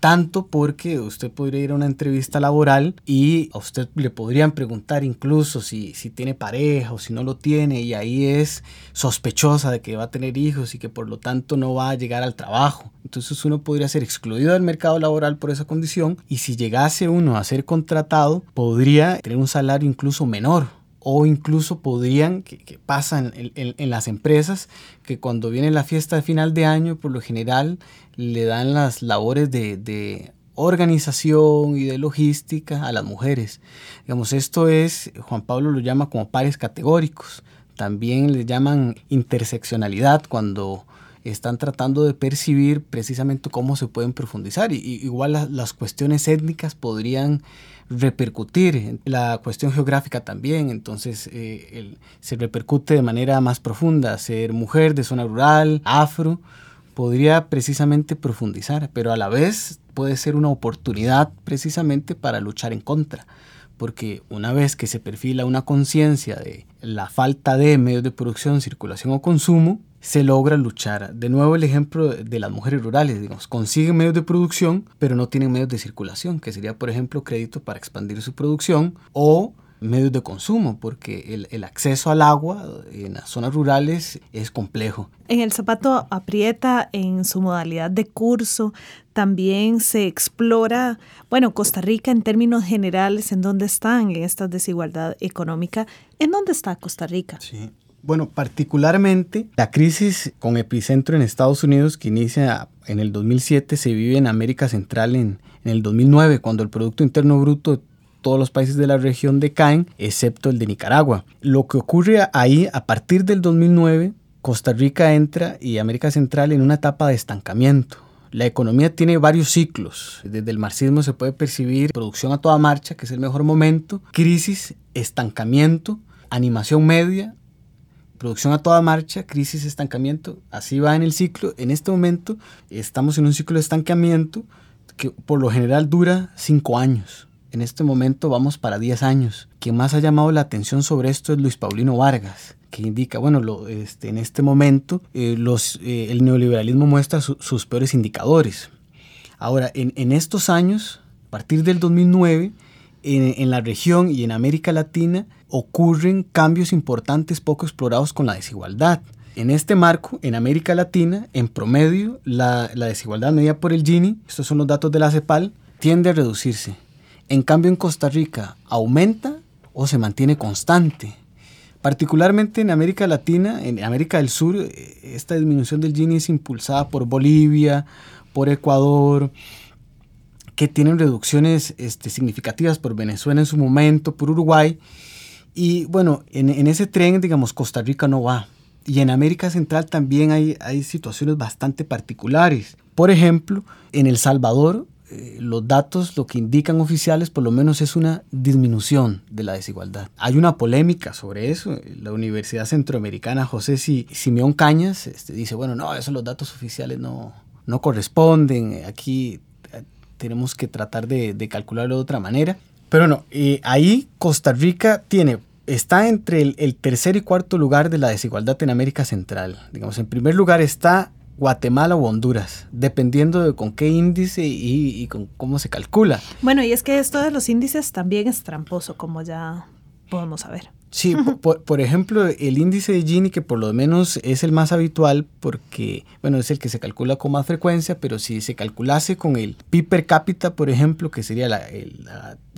tanto 0.00 0.46
porque 0.46 1.00
usted 1.00 1.30
podría 1.30 1.60
ir 1.62 1.70
a 1.70 1.74
una 1.74 1.86
entrevista 1.86 2.40
laboral 2.40 2.94
y 3.06 3.50
a 3.52 3.58
usted 3.58 3.88
le 3.94 4.10
podrían 4.10 4.52
preguntar 4.52 5.04
incluso 5.04 5.60
si, 5.60 5.94
si 5.94 6.10
tiene 6.10 6.34
pareja 6.34 6.92
o 6.92 6.98
si 6.98 7.12
no 7.12 7.22
lo 7.24 7.36
tiene 7.36 7.80
y 7.80 7.94
ahí 7.94 8.26
es 8.26 8.62
sospechosa 8.92 9.70
de 9.70 9.80
que 9.80 9.96
va 9.96 10.04
a 10.04 10.10
tener 10.10 10.36
hijos 10.36 10.74
y 10.74 10.78
que 10.78 10.88
por 10.88 11.08
lo 11.08 11.18
tanto 11.18 11.56
no 11.56 11.74
va 11.74 11.90
a 11.90 11.94
llegar 11.94 12.22
al 12.22 12.34
trabajo. 12.34 12.90
Entonces 13.04 13.44
uno 13.44 13.62
podría 13.62 13.88
ser 13.88 14.02
excluido 14.02 14.52
del 14.52 14.62
mercado 14.62 14.98
laboral 14.98 15.36
por 15.36 15.50
esa 15.50 15.64
condición 15.64 16.18
y 16.28 16.38
si 16.38 16.56
llegase 16.56 17.08
uno 17.08 17.36
a 17.36 17.44
ser 17.44 17.64
contratado 17.64 18.42
podría 18.54 19.18
tener 19.18 19.38
un 19.38 19.48
salario 19.48 19.88
incluso 19.88 20.26
menor 20.26 20.75
o 21.08 21.24
incluso 21.24 21.78
podrían, 21.78 22.42
que, 22.42 22.80
pasan 22.84 23.32
en, 23.36 23.52
en, 23.54 23.90
las 23.90 24.08
empresas, 24.08 24.68
que 25.04 25.20
cuando 25.20 25.50
viene 25.50 25.70
la 25.70 25.84
fiesta 25.84 26.16
de 26.16 26.22
final 26.22 26.52
de 26.52 26.64
año, 26.66 26.96
por 26.96 27.12
lo 27.12 27.20
general 27.20 27.78
le 28.16 28.44
dan 28.44 28.74
las 28.74 29.02
labores 29.02 29.48
de, 29.52 29.76
de 29.76 30.32
organización 30.56 31.76
y 31.76 31.84
de 31.84 31.98
logística 31.98 32.84
a 32.84 32.90
las 32.90 33.04
mujeres. 33.04 33.60
Digamos, 34.02 34.32
esto 34.32 34.68
es, 34.68 35.12
Juan 35.20 35.42
Pablo 35.42 35.70
lo 35.70 35.78
llama 35.78 36.10
como 36.10 36.28
pares 36.28 36.58
categóricos. 36.58 37.44
También 37.76 38.32
le 38.32 38.44
llaman 38.44 38.96
interseccionalidad 39.08 40.24
cuando 40.28 40.86
están 41.30 41.58
tratando 41.58 42.04
de 42.04 42.14
percibir 42.14 42.82
precisamente 42.82 43.50
cómo 43.50 43.76
se 43.76 43.88
pueden 43.88 44.12
profundizar. 44.12 44.72
Y, 44.72 44.78
igual 44.78 45.32
las, 45.32 45.50
las 45.50 45.72
cuestiones 45.72 46.26
étnicas 46.28 46.74
podrían 46.74 47.42
repercutir 47.88 49.00
la 49.04 49.38
cuestión 49.38 49.72
geográfica 49.72 50.20
también, 50.24 50.70
entonces 50.70 51.28
eh, 51.32 51.94
se 52.20 52.36
repercute 52.36 52.94
de 52.94 53.02
manera 53.02 53.40
más 53.40 53.60
profunda. 53.60 54.18
Ser 54.18 54.52
mujer 54.52 54.94
de 54.94 55.04
zona 55.04 55.24
rural, 55.24 55.82
afro, 55.84 56.40
podría 56.94 57.48
precisamente 57.48 58.16
profundizar, 58.16 58.90
pero 58.92 59.12
a 59.12 59.16
la 59.16 59.28
vez 59.28 59.80
puede 59.94 60.16
ser 60.16 60.36
una 60.36 60.48
oportunidad 60.48 61.30
precisamente 61.44 62.14
para 62.14 62.40
luchar 62.40 62.72
en 62.72 62.80
contra 62.80 63.26
porque 63.76 64.22
una 64.30 64.52
vez 64.52 64.76
que 64.76 64.86
se 64.86 65.00
perfila 65.00 65.44
una 65.44 65.62
conciencia 65.62 66.36
de 66.36 66.66
la 66.80 67.08
falta 67.08 67.56
de 67.56 67.78
medios 67.78 68.02
de 68.02 68.10
producción, 68.10 68.60
circulación 68.60 69.12
o 69.12 69.20
consumo, 69.20 69.80
se 70.06 70.22
logra 70.22 70.56
luchar. 70.56 71.14
De 71.14 71.28
nuevo 71.28 71.56
el 71.56 71.64
ejemplo 71.64 72.10
de 72.10 72.38
las 72.38 72.52
mujeres 72.52 72.80
rurales, 72.80 73.20
digamos, 73.20 73.48
consiguen 73.48 73.96
medios 73.96 74.14
de 74.14 74.22
producción, 74.22 74.88
pero 75.00 75.16
no 75.16 75.28
tienen 75.28 75.50
medios 75.50 75.68
de 75.68 75.78
circulación, 75.78 76.38
que 76.38 76.52
sería, 76.52 76.78
por 76.78 76.90
ejemplo, 76.90 77.24
crédito 77.24 77.60
para 77.60 77.76
expandir 77.76 78.22
su 78.22 78.32
producción 78.32 78.94
o 79.12 79.52
medios 79.80 80.12
de 80.12 80.22
consumo, 80.22 80.78
porque 80.78 81.34
el, 81.34 81.48
el, 81.50 81.64
acceso 81.64 82.12
al 82.12 82.22
agua 82.22 82.84
en 82.92 83.14
las 83.14 83.28
zonas 83.28 83.52
rurales 83.52 84.20
es 84.32 84.52
complejo. 84.52 85.10
En 85.26 85.40
el 85.40 85.50
zapato 85.50 86.06
aprieta, 86.08 86.88
en 86.92 87.24
su 87.24 87.42
modalidad 87.42 87.90
de 87.90 88.06
curso, 88.06 88.72
también 89.12 89.80
se 89.80 90.06
explora, 90.06 91.00
bueno, 91.30 91.52
Costa 91.52 91.80
Rica 91.80 92.12
en 92.12 92.22
términos 92.22 92.62
generales, 92.62 93.32
en 93.32 93.40
dónde 93.42 93.66
están 93.66 94.12
en 94.12 94.22
esta 94.22 94.46
desigualdad 94.46 95.16
económica, 95.18 95.88
en 96.20 96.30
dónde 96.30 96.52
está 96.52 96.76
Costa 96.76 97.08
Rica. 97.08 97.40
Sí. 97.40 97.72
Bueno, 98.06 98.28
particularmente 98.28 99.48
la 99.56 99.72
crisis 99.72 100.32
con 100.38 100.56
epicentro 100.56 101.16
en 101.16 101.22
Estados 101.22 101.64
Unidos 101.64 101.98
que 101.98 102.06
inicia 102.06 102.68
en 102.86 103.00
el 103.00 103.10
2007 103.10 103.76
se 103.76 103.92
vive 103.92 104.16
en 104.16 104.28
América 104.28 104.68
Central 104.68 105.16
en, 105.16 105.40
el 105.64 105.82
2009, 105.82 106.38
cuando 106.38 106.62
el 106.62 106.68
Producto 106.68 107.02
Interno 107.02 107.40
Bruto 107.40 107.78
de 107.78 107.82
todos 108.22 108.38
los 108.38 108.52
países 108.52 108.76
de 108.76 108.86
la 108.86 108.96
región 108.98 109.40
decaen, 109.40 109.88
excepto 109.98 110.50
el 110.50 110.60
de 110.60 110.68
Nicaragua. 110.68 111.24
Lo 111.40 111.66
que 111.66 111.78
ocurre 111.78 112.20
ahí, 112.32 112.68
a 112.72 112.86
partir 112.86 113.24
del 113.24 113.42
2009, 113.42 114.12
Costa 114.40 114.72
Rica 114.72 115.14
entra 115.14 115.56
y 115.60 115.78
América 115.78 116.12
Central 116.12 116.52
en 116.52 116.62
una 116.62 116.74
etapa 116.74 117.08
de 117.08 117.14
estancamiento. 117.14 117.96
La 118.30 118.46
economía 118.46 118.94
tiene 118.94 119.18
varios 119.18 119.50
ciclos. 119.50 120.20
Desde 120.22 120.52
el 120.52 120.58
marxismo 120.60 121.02
se 121.02 121.12
puede 121.12 121.32
percibir 121.32 121.90
producción 121.90 122.30
a 122.30 122.38
toda 122.38 122.56
marcha, 122.58 122.94
que 122.94 123.06
es 123.06 123.10
el 123.10 123.18
mejor 123.18 123.42
momento, 123.42 124.00
crisis, 124.12 124.76
estancamiento, 124.94 125.98
animación 126.30 126.86
media, 126.86 127.34
producción 128.18 128.52
a 128.52 128.58
toda 128.58 128.82
marcha, 128.82 129.26
crisis, 129.26 129.64
estancamiento, 129.64 130.38
así 130.50 130.80
va 130.80 130.96
en 130.96 131.02
el 131.02 131.12
ciclo. 131.12 131.54
En 131.58 131.70
este 131.70 131.90
momento 131.90 132.36
estamos 132.70 133.18
en 133.18 133.26
un 133.26 133.34
ciclo 133.34 133.54
de 133.54 133.60
estancamiento 133.60 134.44
que 134.96 135.10
por 135.10 135.40
lo 135.40 135.50
general 135.50 135.90
dura 135.90 136.32
cinco 136.36 136.78
años. 136.78 137.28
En 137.52 137.62
este 137.62 137.84
momento 137.84 138.28
vamos 138.28 138.58
para 138.58 138.78
10 138.78 139.02
años. 139.02 139.48
Quien 139.60 139.76
más 139.76 139.94
ha 139.94 140.00
llamado 140.00 140.32
la 140.32 140.42
atención 140.42 140.82
sobre 140.82 141.10
esto 141.10 141.32
es 141.32 141.38
Luis 141.40 141.56
Paulino 141.56 141.96
Vargas, 141.96 142.56
que 142.70 142.82
indica, 142.82 143.18
bueno, 143.18 143.40
lo, 143.40 143.68
este, 143.68 144.08
en 144.08 144.18
este 144.18 144.42
momento 144.42 145.00
eh, 145.14 145.36
eh, 145.82 146.06
el 146.10 146.24
neoliberalismo 146.24 146.86
muestra 146.86 147.20
su, 147.20 147.36
sus 147.40 147.64
peores 147.66 147.94
indicadores. 147.94 148.70
Ahora, 149.38 149.70
en, 149.74 149.92
en, 149.96 150.12
estos 150.12 150.50
años, 150.50 151.00
a 151.28 151.30
partir 151.30 151.62
del 151.62 151.78
2009, 151.78 152.52
en, 153.02 153.34
en 153.36 153.50
la 153.50 153.60
región 153.60 154.10
y 154.10 154.24
en 154.24 154.32
América 154.32 154.72
Latina, 154.72 155.26
ocurren 155.48 156.22
cambios 156.24 156.72
importantes 156.72 157.40
poco 157.40 157.66
explorados 157.66 158.12
con 158.12 158.26
la 158.26 158.34
desigualdad. 158.34 159.00
En 159.36 159.50
este 159.50 159.74
marco, 159.74 160.18
en 160.22 160.34
América 160.34 160.74
Latina, 160.74 161.28
en 161.32 161.48
promedio, 161.48 162.20
la, 162.24 162.68
desigualdad 162.68 163.32
medida 163.32 163.58
por 163.58 163.72
el 163.72 163.82
Gini, 163.82 164.18
estos 164.26 164.46
son 164.46 164.58
los 164.58 164.66
datos 164.66 164.90
de 164.90 164.98
la 164.98 165.10
CEPAL, 165.10 165.52
tiende 165.78 166.10
a 166.10 166.14
reducirse. 166.14 166.74
En 167.28 167.42
cambio, 167.42 167.68
en 167.68 167.76
Costa 167.76 168.08
Rica, 168.08 168.56
aumenta 168.64 169.36
o 169.74 169.86
se 169.86 169.98
mantiene 169.98 170.38
constante. 170.38 171.14
Particularmente 171.82 172.62
en 172.62 172.70
América 172.70 173.06
Latina, 173.06 173.62
en 173.62 173.84
América 173.84 174.16
del 174.16 174.30
Sur, 174.30 174.56
esta 175.02 175.34
disminución 175.34 175.80
del 175.82 175.94
Gini 175.94 176.16
es 176.16 176.30
impulsada 176.30 176.88
por 176.88 177.04
Bolivia, 177.04 177.84
por 178.32 178.48
Ecuador, 178.48 179.30
que 180.56 180.66
tienen 180.66 180.98
reducciones 180.98 181.74
este, 181.76 182.08
significativas 182.08 182.78
por 182.78 182.94
Venezuela 182.94 183.42
en 183.42 183.46
su 183.46 183.58
momento, 183.58 184.16
por 184.16 184.30
Uruguay, 184.30 184.78
y 185.56 185.86
bueno, 185.86 186.22
en, 186.30 186.50
en, 186.50 186.66
ese 186.66 186.86
tren, 186.86 187.20
digamos, 187.22 187.54
Costa 187.54 187.80
Rica 187.80 188.06
no 188.06 188.22
va. 188.22 188.46
Y 188.84 189.00
en 189.00 189.08
América 189.08 189.48
Central 189.48 189.86
también 189.86 190.30
hay, 190.30 190.56
hay 190.60 190.82
situaciones 190.82 191.38
bastante 191.38 191.82
particulares. 191.82 192.76
Por 192.94 193.10
ejemplo, 193.10 193.64
en 193.92 194.06
El 194.06 194.18
Salvador, 194.18 194.86
eh, 195.10 195.38
los 195.40 195.66
datos 195.66 196.16
lo 196.16 196.26
que 196.26 196.36
indican 196.36 196.80
oficiales 196.80 197.30
por 197.30 197.42
lo 197.42 197.50
menos 197.50 197.80
es 197.80 197.96
una 197.96 198.22
disminución 198.32 199.22
de 199.30 199.44
la 199.44 199.54
desigualdad. 199.54 200.10
Hay 200.18 200.36
una 200.36 200.56
polémica 200.56 201.14
sobre 201.14 201.50
eso. 201.50 201.80
La 202.02 202.12
Universidad 202.12 202.66
Centroamericana 202.66 203.46
José 203.46 203.78
Simeón 203.78 204.52
Cañas 204.52 205.06
este, 205.06 205.32
dice, 205.32 205.54
bueno, 205.54 205.74
no, 205.74 205.94
esos 205.94 206.12
los 206.12 206.22
datos 206.22 206.52
oficiales 206.52 206.98
no, 206.98 207.32
no 207.64 207.80
corresponden. 207.80 208.84
Aquí 208.84 209.40
eh, 209.72 209.84
tenemos 210.18 210.54
que 210.54 210.68
tratar 210.68 211.08
de, 211.08 211.32
de 211.32 211.48
calcularlo 211.48 211.96
de 211.96 212.02
otra 212.02 212.20
manera. 212.20 212.58
Pero 212.88 213.08
no, 213.08 213.24
eh, 213.30 213.60
ahí 213.64 214.08
Costa 214.18 214.52
Rica 214.52 215.02
tiene 215.08 215.38
está 215.66 216.08
entre 216.08 216.42
el, 216.42 216.76
tercer 216.76 217.16
y 217.16 217.20
cuarto 217.20 217.58
lugar 217.58 217.90
de 217.90 217.98
la 217.98 218.08
desigualdad 218.08 218.60
en 218.62 218.70
América 218.70 219.04
Central. 219.04 219.68
Digamos, 219.72 219.98
en 219.98 220.06
primer 220.06 220.34
lugar 220.34 220.60
está 220.60 221.12
Guatemala 221.38 221.96
o 221.96 222.04
Honduras, 222.04 222.66
dependiendo 222.72 223.42
de 223.42 223.54
con 223.54 223.72
qué 223.72 223.88
índice 223.88 224.46
y, 224.46 225.02
y, 225.02 225.06
con 225.08 225.26
cómo 225.36 225.58
se 225.58 225.68
calcula. 225.68 226.20
Bueno, 226.42 226.62
y 226.62 226.72
es 226.72 226.82
que 226.82 226.98
esto 226.98 227.20
de 227.20 227.30
los 227.30 227.48
índices 227.48 227.92
también 227.92 228.26
es 228.28 228.42
tramposo, 228.42 228.96
como 228.96 229.22
ya 229.22 229.66
podemos 230.08 230.42
saber. 230.42 230.70
Sí, 230.96 231.14
por, 231.42 231.80
ejemplo, 231.82 232.26
el 232.26 232.56
índice 232.56 232.90
de 232.90 233.02
Gini, 233.02 233.28
que 233.28 233.42
por 233.42 233.58
lo 233.58 233.70
menos 233.74 234.18
es 234.22 234.42
el 234.42 234.50
más 234.50 234.72
habitual 234.72 235.26
porque, 235.40 236.06
bueno, 236.22 236.38
es 236.38 236.50
el 236.50 236.58
que 236.58 236.70
se 236.70 236.80
calcula 236.80 237.16
con 237.16 237.32
más 237.32 237.44
frecuencia, 237.44 238.00
pero 238.00 238.18
si 238.18 238.40
se 238.40 238.54
calculase 238.54 239.18
con 239.18 239.36
el 239.36 239.58
PIB 239.68 239.88
per 239.90 240.06
cápita, 240.06 240.54
por 240.54 240.70
ejemplo, 240.70 241.10
que 241.10 241.22
sería 241.22 241.50
la, 241.50 241.60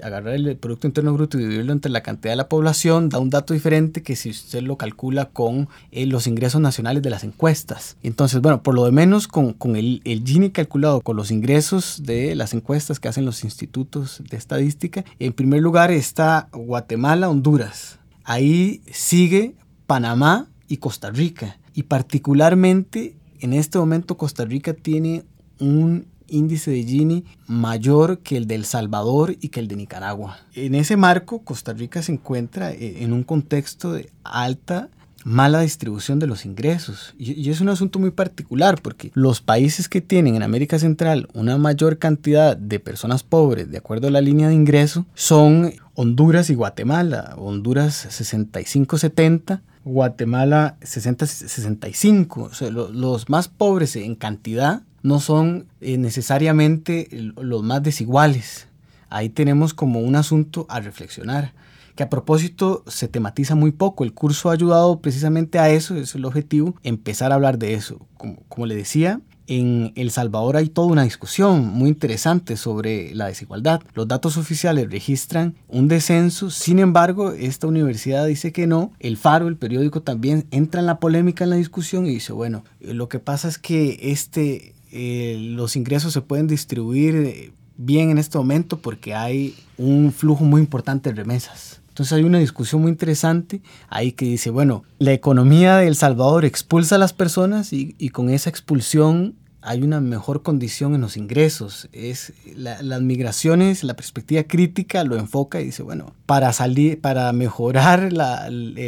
agarrar 0.05 0.35
el 0.35 0.57
Producto 0.57 0.87
Interno 0.87 1.15
Bruto 1.15 1.37
y 1.37 1.41
dividirlo 1.41 1.73
entre 1.73 1.91
la 1.91 2.05
cantidad 2.05 2.31
de 2.31 2.37
la 2.37 2.49
población, 2.49 3.09
da 3.09 3.19
un 3.19 3.31
dato 3.31 3.55
diferente 3.55 4.05
que 4.05 4.15
si 4.15 4.31
usted 4.31 4.63
lo 4.63 4.77
calcula 4.77 5.25
con 5.25 5.69
eh, 5.91 6.07
los 6.07 6.29
ingresos 6.29 6.61
nacionales 6.61 7.03
de 7.03 7.11
las 7.11 7.25
encuestas. 7.25 7.97
Entonces, 8.05 8.41
bueno, 8.41 8.63
por 8.63 8.77
lo 8.77 8.89
menos 8.93 9.27
con, 9.27 9.53
con 9.53 9.75
el, 9.75 10.01
el 10.05 10.23
Gini 10.25 10.51
calculado 10.51 11.01
con 11.01 11.17
los 11.17 11.33
ingresos 11.33 12.05
de 12.05 12.37
las 12.37 12.55
encuestas 12.55 13.01
que 13.01 13.09
hacen 13.09 13.25
los 13.25 13.43
institutos 13.43 14.23
de 14.31 14.37
estadística, 14.37 15.05
en 15.19 15.33
primer 15.33 15.61
lugar 15.61 15.91
está 15.91 16.47
Guatemala, 16.53 17.29
Honduras. 17.29 17.99
Ahí 18.29 18.83
sigue 18.93 19.57
Panamá 19.87 20.51
y 20.69 20.77
Costa 20.77 21.11
Rica. 21.11 21.57
Y 21.73 21.85
particularmente 21.85 23.17
en 23.41 23.55
este 23.55 23.79
momento 23.79 24.19
Costa 24.19 24.45
Rica 24.45 24.75
tiene 24.75 25.25
un 25.59 26.09
índice 26.27 26.71
de 26.71 26.85
Gini 26.85 27.25
mayor 27.47 28.19
que 28.19 28.37
el 28.37 28.47
de 28.47 28.57
El 28.57 28.67
Salvador 28.67 29.35
y 29.41 29.49
que 29.49 29.61
el 29.61 29.69
de 29.69 29.77
Nicaragua. 29.77 30.41
En 30.55 30.75
ese 30.75 30.99
marco, 30.99 31.39
Costa 31.43 31.73
Rica 31.73 32.03
se 32.03 32.13
encuentra 32.13 32.71
eh, 32.71 33.03
en 33.03 33.15
un 33.15 33.23
contexto 33.23 33.95
de 33.95 34.11
alta 34.25 34.91
mala 35.25 35.61
distribución 35.61 36.19
de 36.19 36.27
los 36.27 36.45
ingresos. 36.45 37.15
Y, 37.19 37.51
es 37.51 37.61
un 37.61 37.69
asunto 37.69 37.99
muy 37.99 38.11
particular 38.11 38.81
porque 38.81 39.11
los 39.15 39.41
países 39.41 39.89
que 39.89 40.01
tienen 40.01 40.37
en 40.37 40.43
América 40.43 40.79
Central 40.79 41.29
una 41.35 41.59
mayor 41.59 41.99
cantidad 41.99 42.57
de 42.57 42.81
personas 42.81 43.23
pobres 43.23 43.71
de 43.71 43.79
acuerdo 43.79 44.09
a 44.09 44.11
la 44.11 44.21
línea 44.21 44.49
de 44.49 44.55
ingreso 44.55 45.07
son 45.15 45.73
Honduras 45.95 46.51
y 46.51 46.55
Guatemala. 46.55 47.35
Honduras 47.37 48.07
65-70. 48.09 49.61
Guatemala 49.85 50.77
60-65. 50.83 52.93
los 52.93 53.31
más 53.31 53.49
pobres 53.49 53.97
en 53.97 54.17
cantidad 54.17 54.83
no 55.03 55.21
son 55.21 55.67
eh, 55.81 55.97
necesariamente 55.97 57.09
los 57.11 57.63
más 57.63 57.83
desiguales. 57.83 58.67
Ahí 59.09 59.31
tenemos 59.31 59.73
como 59.73 60.01
un 60.01 60.17
asunto 60.17 60.67
a 60.69 60.81
reflexionar 60.81 61.53
que 61.99 62.05
a 62.05 62.11
propósito 62.11 62.85
se 62.87 63.09
tematiza 63.09 63.57
muy 63.57 63.73
poco. 63.73 64.05
El 64.05 64.15
curso 64.15 64.51
ha 64.51 64.53
ayudado 64.53 65.01
precisamente 65.01 65.59
a 65.59 65.69
eso, 65.71 65.97
es 65.97 66.15
el 66.15 66.27
objetivo, 66.27 66.77
empezar 66.85 67.33
a 67.33 67.35
hablar 67.35 67.59
de 67.59 67.75
eso. 67.75 68.07
Como, 68.17 68.67
le 68.67 68.77
decía, 68.77 69.21
en 69.49 69.93
El 69.97 70.13
Salvador 70.13 70.57
hay 70.57 70.69
toda 70.69 70.87
una 70.87 71.03
discusión 71.03 71.67
muy 71.67 71.89
interesante 71.89 72.57
sobre 72.57 73.13
la 73.17 73.27
desigualdad. 73.27 73.83
Los 73.95 74.07
datos 74.07 74.37
oficiales 74.37 74.89
registran 74.89 75.57
un 75.67 75.89
descenso, 75.89 76.51
sin 76.51 76.79
embargo, 76.79 77.33
esta 77.33 77.67
universidad 77.67 78.29
dice 78.29 78.53
que 78.53 78.69
no. 78.69 78.93
El 79.01 79.17
Faro, 79.17 79.49
el 79.49 79.57
periódico, 79.57 80.01
también 80.01 80.47
entra 80.53 80.79
en 80.79 80.87
la 80.87 81.01
polémica, 81.01 81.43
en 81.43 81.51
la 81.51 81.57
discusión 81.57 82.07
y 82.07 82.11
dice, 82.11 82.33
bueno, 82.33 82.63
eh, 82.79 82.95
lo 82.95 83.09
que 83.09 83.19
pasa 83.19 83.49
es 83.49 83.59
que 83.59 83.99
este, 84.03 84.77
eh, 84.93 85.37
los 85.41 85.75
ingresos 85.75 86.13
se 86.13 86.21
pueden 86.21 86.47
distribuir 86.47 87.17
eh, 87.17 87.53
bien 87.77 88.11
en 88.11 88.19
este 88.19 88.39
momento 88.39 88.79
porque 88.79 89.17
hay 89.17 89.57
un 89.77 90.13
flujo 90.13 90.45
muy 90.45 90.61
importante 90.61 91.11
de 91.11 91.17
remesas. 91.17 91.81
Entonces 91.99 92.17
hay 92.17 92.23
una 92.23 92.39
discusión 92.39 92.83
muy 92.83 92.93
interesante 92.93 93.61
ahí 93.89 94.13
que 94.13 94.25
dice, 94.25 94.51
bueno, 94.51 94.85
la 95.01 95.13
economía 95.13 95.79
de 95.79 95.89
El 95.89 95.97
Salvador 95.97 96.45
expulsa 96.45 96.95
a 96.95 96.99
las 96.99 97.13
personas 97.13 97.73
y, 97.73 97.93
con 98.11 98.31
esa 98.31 98.49
expulsión 98.49 99.35
hay 99.63 99.83
una 99.83 100.01
mejor 100.01 100.45
condición 100.45 100.95
en 100.95 101.01
los 101.01 101.17
ingresos. 101.17 101.89
Es 101.93 102.35
las 102.55 103.03
migraciones, 103.03 103.83
la 103.83 103.97
perspectiva 103.97 104.45
crítica 104.45 105.03
lo 105.03 105.17
enfoca 105.17 105.61
y 105.61 105.65
dice, 105.65 105.83
bueno, 105.83 106.15
para 106.25 106.53
salir, 106.53 107.01
para 107.01 107.33
mejorar 107.33 108.05
el, 108.05 108.79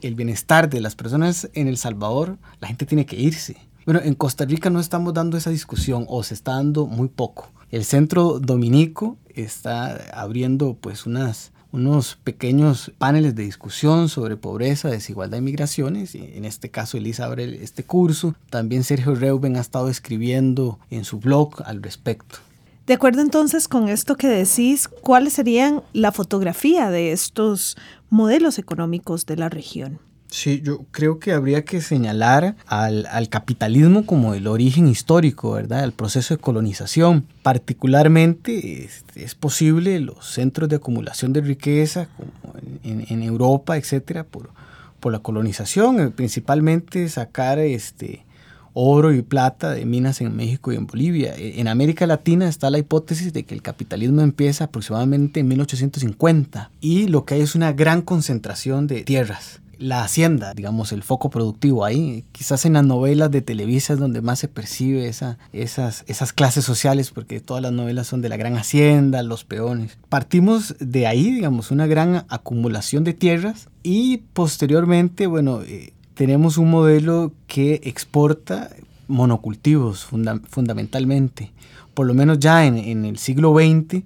el, 0.00 0.14
bienestar 0.14 0.70
de 0.70 0.80
las 0.80 0.94
personas 0.94 1.50
en 1.54 1.66
El 1.66 1.76
Salvador, 1.76 2.38
la 2.60 2.68
gente 2.68 2.86
tiene 2.86 3.04
que 3.04 3.16
irse. 3.16 3.56
Bueno, 3.84 4.00
en 4.04 4.14
Costa 4.14 4.44
Rica 4.44 4.70
no 4.70 4.78
estamos 4.78 5.12
dando 5.12 5.36
esa 5.36 5.50
discusión 5.50 6.06
o 6.08 6.22
se 6.22 6.34
está 6.34 6.52
dando 6.52 6.86
muy 6.86 7.08
poco. 7.08 7.50
El 7.72 7.84
centro 7.84 8.38
dominico 8.38 9.16
está 9.34 9.96
abriendo 10.12 10.76
pues 10.80 11.04
unas 11.04 11.50
unos 11.72 12.16
pequeños 12.16 12.92
paneles 12.98 13.34
de 13.34 13.44
discusión 13.44 14.08
sobre 14.08 14.36
pobreza, 14.36 14.88
desigualdad 14.88 15.38
y 15.38 15.42
migraciones. 15.42 16.14
En 16.14 16.44
este 16.44 16.70
caso, 16.70 16.96
Elisa 16.96 17.26
abre 17.26 17.62
este 17.62 17.82
curso. 17.82 18.34
También 18.50 18.84
Sergio 18.84 19.14
Reuben 19.14 19.56
ha 19.56 19.60
estado 19.60 19.88
escribiendo 19.88 20.78
en 20.90 21.04
su 21.04 21.18
blog 21.18 21.62
al 21.64 21.82
respecto. 21.82 22.38
De 22.86 22.94
acuerdo 22.94 23.20
entonces 23.20 23.68
con 23.68 23.90
esto 23.90 24.16
que 24.16 24.28
decís, 24.28 24.88
¿cuáles 24.88 25.34
serían 25.34 25.82
la 25.92 26.10
fotografía 26.10 26.90
de 26.90 27.12
estos 27.12 27.76
modelos 28.08 28.58
económicos 28.58 29.26
de 29.26 29.36
la 29.36 29.50
región? 29.50 29.98
Sí, 30.30 30.60
yo 30.62 30.84
creo 30.90 31.18
que 31.18 31.32
habría 31.32 31.64
que 31.64 31.80
señalar 31.80 32.54
al, 32.66 33.28
capitalismo 33.30 34.04
como 34.04 34.34
el 34.34 34.46
origen 34.46 34.86
histórico, 34.86 35.52
¿verdad? 35.52 35.84
El 35.84 35.92
proceso 35.92 36.34
de 36.34 36.40
colonización. 36.40 37.26
Particularmente 37.42 38.84
es, 39.16 39.34
posible 39.34 40.00
los 40.00 40.26
centros 40.26 40.68
de 40.68 40.76
acumulación 40.76 41.32
de 41.32 41.40
riqueza, 41.40 42.08
como 42.14 42.54
en, 42.84 43.22
Europa, 43.22 43.78
etcétera, 43.78 44.24
por, 44.24 44.50
por 45.00 45.12
la 45.12 45.20
colonización, 45.20 45.98
eh, 46.00 46.10
principalmente 46.10 47.08
sacar 47.08 47.58
este, 47.58 48.26
oro 48.74 49.14
y 49.14 49.22
plata 49.22 49.70
de 49.70 49.86
minas 49.86 50.20
en 50.20 50.36
México 50.36 50.72
y 50.72 50.76
en 50.76 50.86
Bolivia. 50.86 51.34
E, 51.36 51.58
en 51.58 51.68
América 51.68 52.06
Latina 52.06 52.48
está 52.48 52.68
la 52.68 52.78
hipótesis 52.78 53.32
de 53.32 53.44
que 53.44 53.54
el 53.54 53.62
capitalismo 53.62 54.20
empieza 54.20 54.64
aproximadamente 54.64 55.40
en 55.40 55.48
1850 55.48 56.70
y 56.82 57.08
lo 57.08 57.24
que 57.24 57.34
hay 57.34 57.40
es 57.40 57.54
una 57.54 57.72
gran 57.72 58.02
concentración 58.02 58.86
de 58.86 59.04
tierras 59.04 59.62
la 59.78 60.02
hacienda, 60.02 60.54
digamos, 60.54 60.92
el 60.92 61.02
foco 61.02 61.30
productivo 61.30 61.84
ahí. 61.84 62.24
Quizás 62.32 62.66
en 62.66 62.74
las 62.74 62.84
novelas 62.84 63.30
de 63.30 63.42
Televisa 63.42 63.92
es 63.92 63.98
donde 63.98 64.20
más 64.20 64.38
se 64.38 64.48
percibe 64.48 65.08
esa, 65.08 65.38
esas, 65.52 66.04
esas 66.06 66.32
clases 66.32 66.64
sociales, 66.64 67.10
porque 67.10 67.40
todas 67.40 67.62
las 67.62 67.72
novelas 67.72 68.06
son 68.06 68.20
de 68.20 68.28
la 68.28 68.36
gran 68.36 68.56
hacienda, 68.56 69.22
los 69.22 69.44
peones. 69.44 69.98
Partimos 70.08 70.74
de 70.80 71.06
ahí, 71.06 71.30
digamos, 71.30 71.70
una 71.70 71.86
gran 71.86 72.24
acumulación 72.28 73.04
de 73.04 73.14
tierras 73.14 73.68
y 73.82 74.18
posteriormente, 74.32 75.26
bueno, 75.26 75.62
eh, 75.62 75.92
tenemos 76.14 76.58
un 76.58 76.70
modelo 76.70 77.32
que 77.46 77.80
exporta 77.84 78.70
monocultivos 79.06 80.04
fundamentalmente. 80.04 81.52
Por 81.94 82.06
lo 82.06 82.14
menos 82.14 82.38
ya 82.38 82.66
en, 82.66 82.76
en 82.78 83.04
el 83.04 83.18
siglo 83.18 83.54
XX 83.54 84.04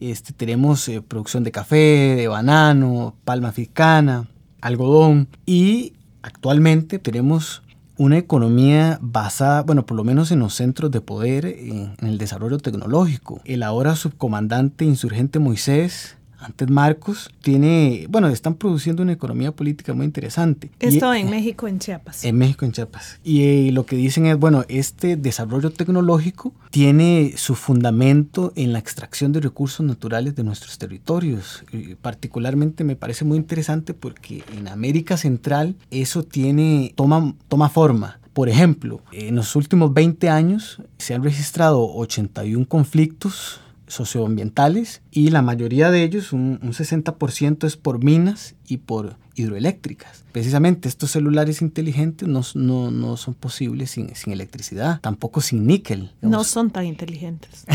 este, 0.00 0.32
tenemos 0.32 0.88
eh, 0.88 1.02
producción 1.02 1.44
de 1.44 1.52
café, 1.52 2.14
de 2.16 2.26
banano, 2.26 3.14
palma 3.24 3.48
africana, 3.48 4.26
algodón 4.60 5.28
y 5.46 5.94
actualmente 6.22 6.98
tenemos 6.98 7.62
una 7.96 8.16
economía 8.16 8.98
basada, 9.02 9.62
bueno, 9.62 9.84
por 9.84 9.94
lo 9.96 10.04
menos 10.04 10.30
en 10.30 10.38
los 10.38 10.54
centros 10.54 10.90
de 10.90 11.02
poder, 11.02 11.44
en, 11.44 11.96
el 12.00 12.16
desarrollo 12.16 12.56
tecnológico. 12.56 13.42
El 13.44 13.62
ahora 13.62 13.94
subcomandante 13.94 14.86
insurgente 14.86 15.38
Moisés 15.38 16.16
antes 16.40 16.68
Marcos, 16.70 17.30
tiene, 17.42 18.06
bueno, 18.08 18.28
están 18.28 18.54
produciendo 18.54 19.02
una 19.02 19.12
economía 19.12 19.52
política 19.52 19.92
muy 19.94 20.06
interesante. 20.06 20.70
Esto 20.80 21.12
en 21.14 21.30
México, 21.30 21.68
en 21.68 21.78
Chiapas. 21.78 22.24
En 22.24 22.36
México, 22.38 22.64
en 22.64 22.72
Chiapas. 22.72 23.20
Y 23.22 23.42
eh, 23.42 23.72
lo 23.72 23.86
que 23.86 23.96
dicen 23.96 24.26
es, 24.26 24.38
bueno, 24.38 24.64
este 24.68 25.16
desarrollo 25.16 25.70
tecnológico 25.70 26.52
tiene 26.70 27.34
su 27.36 27.54
fundamento 27.54 28.52
en 28.56 28.72
la 28.72 28.78
extracción 28.78 29.32
de 29.32 29.40
recursos 29.40 29.84
naturales 29.84 30.34
de 30.34 30.44
nuestros 30.44 30.78
territorios. 30.78 31.64
particularmente 32.00 32.84
me 32.84 32.96
parece 32.96 33.24
muy 33.24 33.36
interesante 33.36 33.94
porque 33.94 34.42
en 34.56 34.68
América 34.68 35.16
Central 35.16 35.76
eso 35.90 36.22
tiene, 36.22 36.92
toma, 36.96 37.34
toma 37.48 37.68
forma. 37.68 38.20
Por 38.32 38.48
ejemplo, 38.48 39.02
en 39.12 39.36
los 39.36 39.56
últimos 39.56 39.92
20 39.92 40.28
años 40.28 40.80
se 40.98 41.14
han 41.14 41.22
registrado 41.22 41.84
81 41.94 42.66
conflictos 42.66 43.60
socioambientales 43.90 45.02
y 45.10 45.30
la 45.30 45.42
mayoría 45.42 45.90
de 45.90 46.02
ellos, 46.02 46.32
un, 46.32 46.60
60% 46.60 47.66
es 47.66 47.76
por 47.76 48.02
minas 48.02 48.54
y 48.66 48.78
por 48.78 49.16
hidroeléctricas. 49.34 50.24
Precisamente 50.32 50.88
estos 50.88 51.10
celulares 51.10 51.60
inteligentes 51.60 52.28
no, 52.28 52.42
no, 52.54 52.90
no 52.90 53.16
son 53.16 53.34
posibles 53.34 53.90
sin, 53.90 54.14
sin, 54.14 54.32
electricidad, 54.32 55.00
tampoco 55.00 55.40
sin 55.40 55.66
níquel. 55.66 56.12
No 56.20 56.44
son 56.44 56.70
tan 56.70 56.86
inteligentes. 56.86 57.64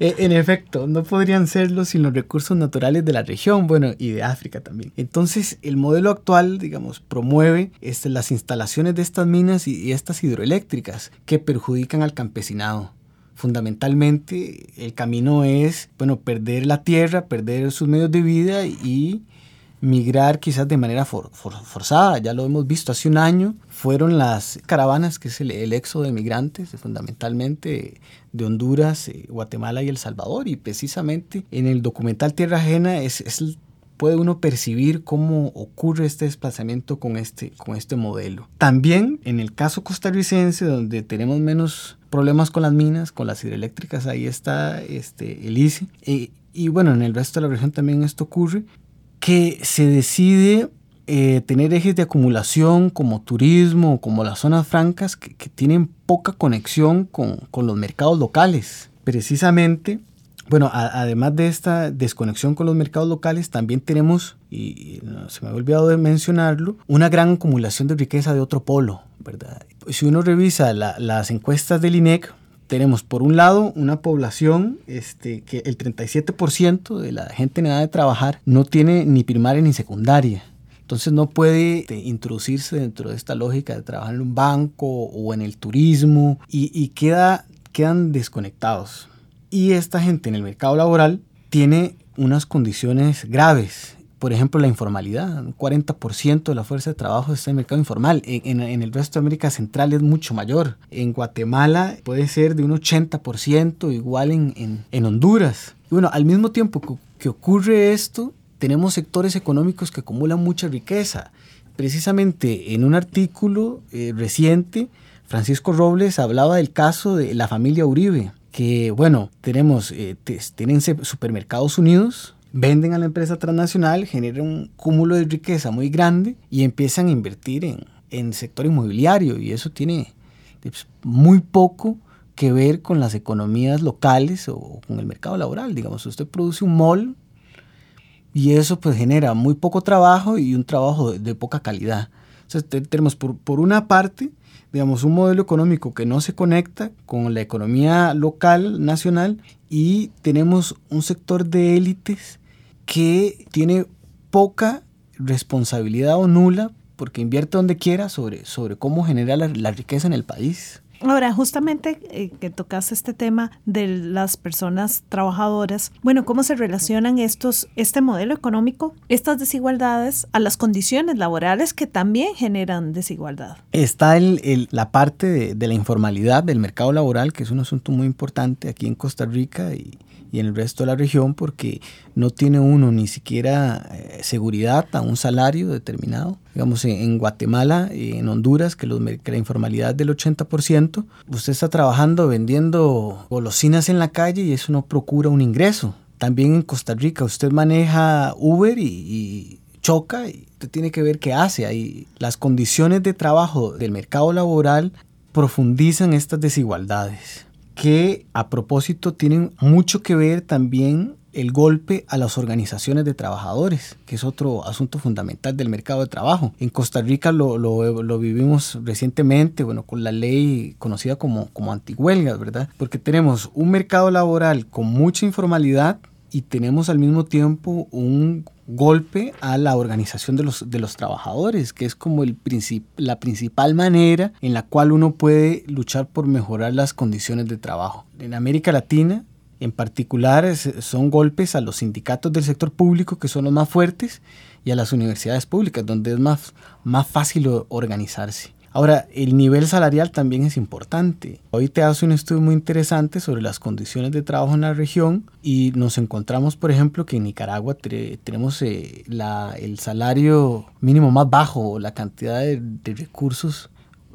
E, 0.00 0.14
en 0.18 0.32
efecto, 0.32 0.86
no 0.86 1.02
podrían 1.02 1.46
serlo 1.46 1.84
sin 1.84 2.02
los 2.02 2.14
recursos 2.14 2.56
naturales 2.56 3.04
de 3.04 3.12
la 3.12 3.22
región, 3.22 3.66
bueno, 3.66 3.92
y 3.98 4.10
de 4.10 4.22
África 4.22 4.60
también. 4.60 4.92
Entonces, 4.96 5.58
el 5.62 5.76
modelo 5.76 6.10
actual, 6.10 6.58
digamos, 6.58 7.00
promueve 7.00 7.72
este, 7.80 8.08
las 8.08 8.30
instalaciones 8.30 8.94
de 8.94 9.02
estas 9.02 9.26
minas 9.26 9.68
y, 9.68 9.76
y 9.76 9.92
estas 9.92 10.22
hidroeléctricas 10.24 11.12
que 11.26 11.38
perjudican 11.38 12.02
al 12.02 12.14
campesinado 12.14 12.92
fundamentalmente 13.42 14.72
el 14.76 14.94
camino 14.94 15.42
es, 15.42 15.90
bueno, 15.98 16.20
perder 16.20 16.64
la 16.64 16.84
tierra, 16.84 17.26
perder 17.26 17.72
sus 17.72 17.88
medios 17.88 18.08
de 18.12 18.22
vida 18.22 18.66
y 18.66 19.24
migrar 19.80 20.38
quizás 20.38 20.68
de 20.68 20.76
manera 20.76 21.04
forzada. 21.04 22.18
Ya 22.18 22.34
lo 22.34 22.44
hemos 22.44 22.68
visto 22.68 22.92
hace 22.92 23.08
un 23.08 23.18
año. 23.18 23.56
Fueron 23.68 24.16
las 24.16 24.60
caravanas, 24.64 25.18
que 25.18 25.26
es 25.26 25.40
el, 25.40 25.72
éxodo 25.72 26.04
de 26.04 26.12
migrantes, 26.12 26.70
fundamentalmente 26.80 28.00
de 28.30 28.44
Honduras, 28.44 29.08
eh, 29.08 29.26
Guatemala 29.28 29.82
y 29.82 29.88
El 29.88 29.96
Salvador. 29.96 30.46
Y 30.46 30.54
precisamente 30.54 31.44
en 31.50 31.66
el 31.66 31.82
documental 31.82 32.34
Tierra 32.34 32.58
Ajena 32.58 32.98
es, 32.98 33.22
es 33.22 33.58
puede 34.02 34.16
uno 34.16 34.40
percibir 34.40 35.04
cómo 35.04 35.52
ocurre 35.54 36.06
este 36.06 36.24
desplazamiento 36.24 36.98
con 36.98 37.16
este, 37.16 37.52
con 37.56 37.76
este 37.76 37.94
modelo. 37.94 38.48
También 38.58 39.20
en 39.22 39.38
el 39.38 39.54
caso 39.54 39.84
costarricense, 39.84 40.64
donde 40.64 41.02
tenemos 41.02 41.38
menos 41.38 41.98
problemas 42.10 42.50
con 42.50 42.64
las 42.64 42.72
minas, 42.72 43.12
con 43.12 43.28
las 43.28 43.44
hidroeléctricas, 43.44 44.08
ahí 44.08 44.26
está 44.26 44.82
este, 44.82 45.46
el 45.46 45.56
ICE. 45.56 45.86
Eh, 46.02 46.30
y 46.52 46.66
bueno, 46.66 46.92
en 46.92 47.02
el 47.02 47.14
resto 47.14 47.38
de 47.38 47.46
la 47.46 47.52
región 47.52 47.70
también 47.70 48.02
esto 48.02 48.24
ocurre, 48.24 48.64
que 49.20 49.60
se 49.62 49.86
decide 49.86 50.68
eh, 51.06 51.40
tener 51.46 51.72
ejes 51.72 51.94
de 51.94 52.02
acumulación 52.02 52.90
como 52.90 53.22
turismo, 53.22 54.00
como 54.00 54.24
las 54.24 54.40
zonas 54.40 54.66
francas, 54.66 55.14
que, 55.14 55.34
que 55.34 55.48
tienen 55.48 55.86
poca 55.86 56.32
conexión 56.32 57.04
con, 57.04 57.36
con 57.52 57.68
los 57.68 57.76
mercados 57.76 58.18
locales. 58.18 58.90
Precisamente 59.04 60.00
bueno, 60.48 60.70
además 60.72 61.34
de 61.36 61.46
esta 61.46 61.90
desconexión 61.90 62.54
con 62.54 62.66
los 62.66 62.74
mercados 62.74 63.08
locales, 63.08 63.50
también 63.50 63.80
tenemos, 63.80 64.36
y, 64.50 65.00
se 65.28 65.44
me 65.44 65.50
ha 65.50 65.54
olvidado 65.54 65.88
de 65.88 65.96
mencionarlo, 65.96 66.76
una 66.86 67.08
gran 67.08 67.32
acumulación 67.34 67.88
de 67.88 67.94
riqueza 67.94 68.34
de 68.34 68.40
otro 68.40 68.62
polo, 68.64 69.02
¿verdad? 69.20 69.62
Si 69.88 70.06
uno 70.06 70.22
revisa 70.22 70.72
las 70.72 71.30
encuestas 71.30 71.80
del 71.80 71.96
INEC, 71.96 72.34
tenemos 72.66 73.02
por 73.02 73.22
un 73.22 73.36
lado 73.36 73.72
una 73.76 74.00
población 74.00 74.78
este, 74.86 75.42
que 75.42 75.62
el 75.66 75.76
37% 75.76 76.98
de 76.98 77.12
la 77.12 77.26
gente 77.26 77.60
en 77.60 77.66
edad 77.66 77.80
de 77.80 77.88
trabajar 77.88 78.40
no 78.46 78.64
tiene 78.64 79.04
ni 79.04 79.24
primaria 79.24 79.60
ni 79.60 79.74
secundaria. 79.74 80.42
Entonces 80.80 81.12
no 81.12 81.28
puede 81.28 81.80
este, 81.80 81.96
introducirse 81.96 82.76
dentro 82.76 83.10
de 83.10 83.16
esta 83.16 83.34
lógica 83.34 83.74
de 83.74 83.82
trabajar 83.82 84.14
en 84.14 84.22
un 84.22 84.34
banco 84.34 84.86
o 84.86 85.34
en 85.34 85.42
el 85.42 85.58
turismo 85.58 86.40
y, 86.48 86.70
y 86.72 86.88
queda, 86.88 87.44
quedan 87.72 88.10
desconectados. 88.10 89.08
Y 89.52 89.72
esta 89.72 90.00
gente 90.00 90.30
en 90.30 90.34
el 90.34 90.42
mercado 90.42 90.76
laboral 90.76 91.20
tiene 91.50 91.94
unas 92.16 92.46
condiciones 92.46 93.26
graves. 93.28 93.98
Por 94.18 94.32
ejemplo, 94.32 94.58
la 94.58 94.66
informalidad. 94.66 95.44
Un 95.44 95.54
40% 95.54 96.44
de 96.44 96.54
la 96.54 96.64
fuerza 96.64 96.88
de 96.88 96.94
trabajo 96.94 97.34
está 97.34 97.50
en 97.50 97.56
el 97.56 97.56
mercado 97.56 97.78
informal. 97.78 98.22
En, 98.24 98.60
el 98.62 98.92
resto 98.94 99.18
de 99.18 99.24
América 99.24 99.50
Central 99.50 99.92
es 99.92 100.00
mucho 100.00 100.32
mayor. 100.32 100.78
En 100.90 101.12
Guatemala 101.12 101.98
puede 102.02 102.28
ser 102.28 102.56
de 102.56 102.64
un 102.64 102.70
80%, 102.70 103.92
igual 103.92 104.30
en, 104.30 104.86
en, 104.90 105.04
Honduras. 105.04 105.74
Bueno, 105.90 106.08
al 106.10 106.24
mismo 106.24 106.50
tiempo 106.50 106.98
que, 107.18 107.28
ocurre 107.28 107.92
esto, 107.92 108.32
tenemos 108.58 108.94
sectores 108.94 109.36
económicos 109.36 109.90
que 109.90 110.00
acumulan 110.00 110.42
mucha 110.42 110.66
riqueza. 110.68 111.30
Precisamente 111.76 112.72
en 112.72 112.84
un 112.84 112.94
artículo 112.94 113.82
eh, 113.92 114.14
reciente, 114.16 114.88
Francisco 115.26 115.74
Robles 115.74 116.18
hablaba 116.18 116.56
del 116.56 116.72
caso 116.72 117.16
de 117.16 117.34
la 117.34 117.48
familia 117.48 117.84
Uribe 117.84 118.32
que, 118.52 118.90
bueno, 118.90 119.30
tenemos, 119.40 119.90
eh, 119.90 120.16
tienen 120.54 120.80
supermercados 120.80 121.78
unidos, 121.78 122.36
venden 122.52 122.92
a 122.92 122.98
la 122.98 123.06
empresa 123.06 123.38
transnacional, 123.38 124.04
generan 124.04 124.42
un 124.42 124.70
cúmulo 124.76 125.16
de 125.16 125.24
riqueza 125.24 125.70
muy 125.70 125.88
grande 125.88 126.36
y 126.50 126.62
empiezan 126.62 127.06
a 127.06 127.10
invertir 127.10 127.64
en, 127.64 127.86
en 128.10 128.34
sector 128.34 128.66
inmobiliario 128.66 129.38
y 129.38 129.52
eso 129.52 129.70
tiene 129.70 130.12
pues, 130.60 130.86
muy 131.02 131.40
poco 131.40 131.96
que 132.34 132.52
ver 132.52 132.82
con 132.82 133.00
las 133.00 133.14
economías 133.14 133.80
locales 133.80 134.48
o 134.48 134.80
con 134.86 134.98
el 134.98 135.06
mercado 135.06 135.36
laboral. 135.38 135.74
Digamos, 135.74 136.04
usted 136.04 136.26
produce 136.26 136.64
un 136.64 136.76
mall 136.76 137.16
y 138.34 138.52
eso 138.52 138.78
pues 138.80 138.96
genera 138.96 139.32
muy 139.34 139.54
poco 139.54 139.80
trabajo 139.80 140.38
y 140.38 140.54
un 140.54 140.64
trabajo 140.64 141.12
de, 141.12 141.34
poca 141.34 141.60
calidad. 141.60 142.10
Entonces 142.42 142.88
tenemos 142.88 143.16
por, 143.16 143.36
por 143.36 143.60
una 143.60 143.88
parte 143.88 144.30
digamos, 144.72 145.04
un 145.04 145.14
modelo 145.14 145.42
económico 145.42 145.92
que 145.92 146.06
no 146.06 146.20
se 146.20 146.34
conecta 146.34 146.90
con 147.06 147.34
la 147.34 147.40
economía 147.40 148.14
local, 148.14 148.84
nacional, 148.84 149.42
y 149.68 150.08
tenemos 150.22 150.76
un 150.88 151.02
sector 151.02 151.46
de 151.46 151.76
élites 151.76 152.40
que 152.86 153.46
tiene 153.52 153.86
poca 154.30 154.82
responsabilidad 155.14 156.16
o 156.16 156.26
nula 156.26 156.70
porque 156.96 157.20
invierte 157.20 157.56
donde 157.56 157.76
quiera 157.76 158.08
sobre, 158.08 158.44
sobre 158.44 158.76
cómo 158.76 159.04
generar 159.04 159.38
la 159.56 159.70
riqueza 159.72 160.06
en 160.06 160.12
el 160.12 160.24
país. 160.24 160.82
Ahora, 161.04 161.32
justamente 161.32 161.98
eh, 162.10 162.30
que 162.40 162.50
tocas 162.50 162.92
este 162.92 163.12
tema 163.12 163.50
de 163.66 163.88
las 163.88 164.36
personas 164.36 165.04
trabajadoras, 165.08 165.92
bueno, 166.02 166.24
¿cómo 166.24 166.42
se 166.42 166.54
relacionan 166.54 167.18
estos, 167.18 167.68
este 167.76 168.00
modelo 168.00 168.34
económico, 168.34 168.94
estas 169.08 169.38
desigualdades 169.38 170.26
a 170.32 170.38
las 170.38 170.56
condiciones 170.56 171.18
laborales 171.18 171.74
que 171.74 171.86
también 171.86 172.34
generan 172.34 172.92
desigualdad? 172.92 173.56
Está 173.72 174.16
el, 174.16 174.68
la 174.70 174.90
parte 174.90 175.26
de, 175.26 175.54
de 175.54 175.66
la 175.66 175.74
informalidad 175.74 176.44
del 176.44 176.58
mercado 176.58 176.92
laboral, 176.92 177.32
que 177.32 177.42
es 177.42 177.50
un 177.50 177.60
asunto 177.60 177.92
muy 177.92 178.06
importante 178.06 178.68
aquí 178.68 178.86
en 178.86 178.94
Costa 178.94 179.24
Rica 179.24 179.74
y, 179.74 179.98
y 180.32 180.40
en 180.40 180.46
el 180.46 180.56
resto 180.56 180.82
de 180.82 180.88
la 180.88 180.96
región 180.96 181.34
porque 181.34 181.82
no 182.14 182.30
tiene 182.30 182.58
uno 182.58 182.90
ni 182.90 183.06
siquiera 183.06 183.86
eh, 183.92 184.20
seguridad 184.22 184.86
a 184.92 185.02
un 185.02 185.16
salario 185.16 185.68
determinado. 185.68 186.38
Digamos, 186.54 186.84
en, 186.86 187.18
Guatemala, 187.18 187.88
en 187.92 188.28
Honduras, 188.28 188.74
que, 188.74 188.86
los, 188.86 189.00
la 189.00 189.36
informalidad 189.36 189.94
del 189.94 190.08
80%, 190.08 191.04
usted 191.28 191.52
está 191.52 191.68
trabajando 191.68 192.26
vendiendo 192.28 193.26
golosinas 193.28 193.90
en 193.90 193.98
la 193.98 194.08
calle 194.08 194.42
y 194.42 194.52
eso 194.52 194.72
no 194.72 194.86
procura 194.86 195.28
un 195.28 195.42
ingreso. 195.42 195.94
También 196.16 196.54
en 196.54 196.62
Costa 196.62 196.94
Rica 196.94 197.24
usted 197.24 197.52
maneja 197.52 198.34
Uber 198.38 198.78
y, 198.78 198.86
y 198.86 199.60
choca 199.82 200.28
y 200.28 200.46
usted 200.52 200.70
tiene 200.70 200.90
que 200.90 201.02
ver 201.02 201.18
qué 201.18 201.34
hace. 201.34 201.66
Ahí 201.66 202.06
las 202.18 202.38
condiciones 202.38 203.02
de 203.02 203.12
trabajo 203.12 203.72
del 203.72 203.90
mercado 203.90 204.32
laboral 204.32 204.92
profundizan 205.32 206.14
estas 206.14 206.40
desigualdades 206.40 207.46
que 207.74 208.26
a 208.32 208.48
propósito 208.48 209.14
tienen 209.14 209.54
mucho 209.60 210.02
que 210.02 210.14
ver 210.14 210.40
también 210.42 211.16
el 211.32 211.50
golpe 211.50 212.04
a 212.08 212.18
las 212.18 212.36
organizaciones 212.36 213.04
de 213.04 213.14
trabajadores, 213.14 213.96
que 214.06 214.16
es 214.16 214.24
otro 214.24 214.66
asunto 214.66 214.98
fundamental 214.98 215.56
del 215.56 215.68
mercado 215.68 216.00
de 216.00 216.06
trabajo. 216.06 216.52
En 216.58 216.68
Costa 216.68 217.00
Rica 217.00 217.32
lo, 217.32 217.56
lo, 217.58 218.18
vivimos 218.18 218.78
recientemente, 218.84 219.64
bueno, 219.64 219.84
con 219.84 220.04
la 220.04 220.12
ley 220.12 220.76
conocida 220.78 221.16
como, 221.16 221.48
como 221.52 221.72
antihuelgas, 221.72 222.38
¿verdad? 222.38 222.68
Porque 222.76 222.98
tenemos 222.98 223.50
un 223.54 223.70
mercado 223.70 224.10
laboral 224.10 224.66
con 224.66 224.86
mucha 224.86 225.24
informalidad 225.24 225.98
y 226.30 226.42
tenemos 226.42 226.88
al 226.88 226.98
mismo 226.98 227.24
tiempo 227.24 227.88
un 227.90 228.44
golpe 228.66 229.34
a 229.40 229.58
la 229.58 229.76
organización 229.76 230.36
de 230.36 230.44
los, 230.44 230.70
de 230.70 230.78
los 230.78 230.96
trabajadores, 230.96 231.72
que 231.72 231.84
es 231.84 231.94
como 231.94 232.22
el 232.22 232.36
la 232.96 233.18
principal 233.18 233.74
manera 233.74 234.32
en 234.40 234.54
la 234.54 234.62
cual 234.62 234.92
uno 234.92 235.14
puede 235.14 235.64
luchar 235.66 236.08
por 236.08 236.26
mejorar 236.26 236.74
las 236.74 236.94
condiciones 236.94 237.48
de 237.48 237.56
trabajo. 237.56 238.06
En 238.18 238.34
América 238.34 238.72
Latina, 238.72 239.24
en 239.60 239.72
particular, 239.72 240.56
son 240.56 241.10
golpes 241.10 241.54
a 241.54 241.60
los 241.60 241.76
sindicatos 241.76 242.32
del 242.32 242.44
sector 242.44 242.72
público, 242.72 243.18
que 243.18 243.28
son 243.28 243.44
los 243.44 243.52
más 243.52 243.68
fuertes, 243.68 244.22
y 244.64 244.70
a 244.70 244.76
las 244.76 244.92
universidades 244.92 245.46
públicas, 245.46 245.84
donde 245.84 246.12
es 246.12 246.18
más, 246.18 246.54
más 246.84 247.06
fácil 247.06 247.48
organizarse. 247.68 248.54
Ahora, 248.74 249.06
el 249.12 249.36
nivel 249.36 249.66
salarial 249.66 250.12
también 250.12 250.44
es 250.44 250.56
importante. 250.56 251.40
Hoy 251.50 251.68
te 251.68 251.82
hace 251.82 252.06
un 252.06 252.12
estudio 252.12 252.40
muy 252.40 252.54
interesante 252.54 253.20
sobre 253.20 253.42
las 253.42 253.58
condiciones 253.58 254.12
de 254.12 254.22
trabajo 254.22 254.54
en 254.54 254.62
la 254.62 254.72
región 254.72 255.30
y 255.42 255.72
nos 255.76 255.98
encontramos, 255.98 256.56
por 256.56 256.70
ejemplo, 256.70 257.04
que 257.04 257.18
en 257.18 257.24
Nicaragua 257.24 257.74
tenemos 257.74 258.62
eh, 258.62 259.04
el 259.06 259.78
salario 259.78 260.64
mínimo 260.80 261.10
más 261.10 261.28
bajo, 261.28 261.78
la 261.78 261.92
cantidad 261.92 262.40
de, 262.40 262.62
recursos 262.94 263.68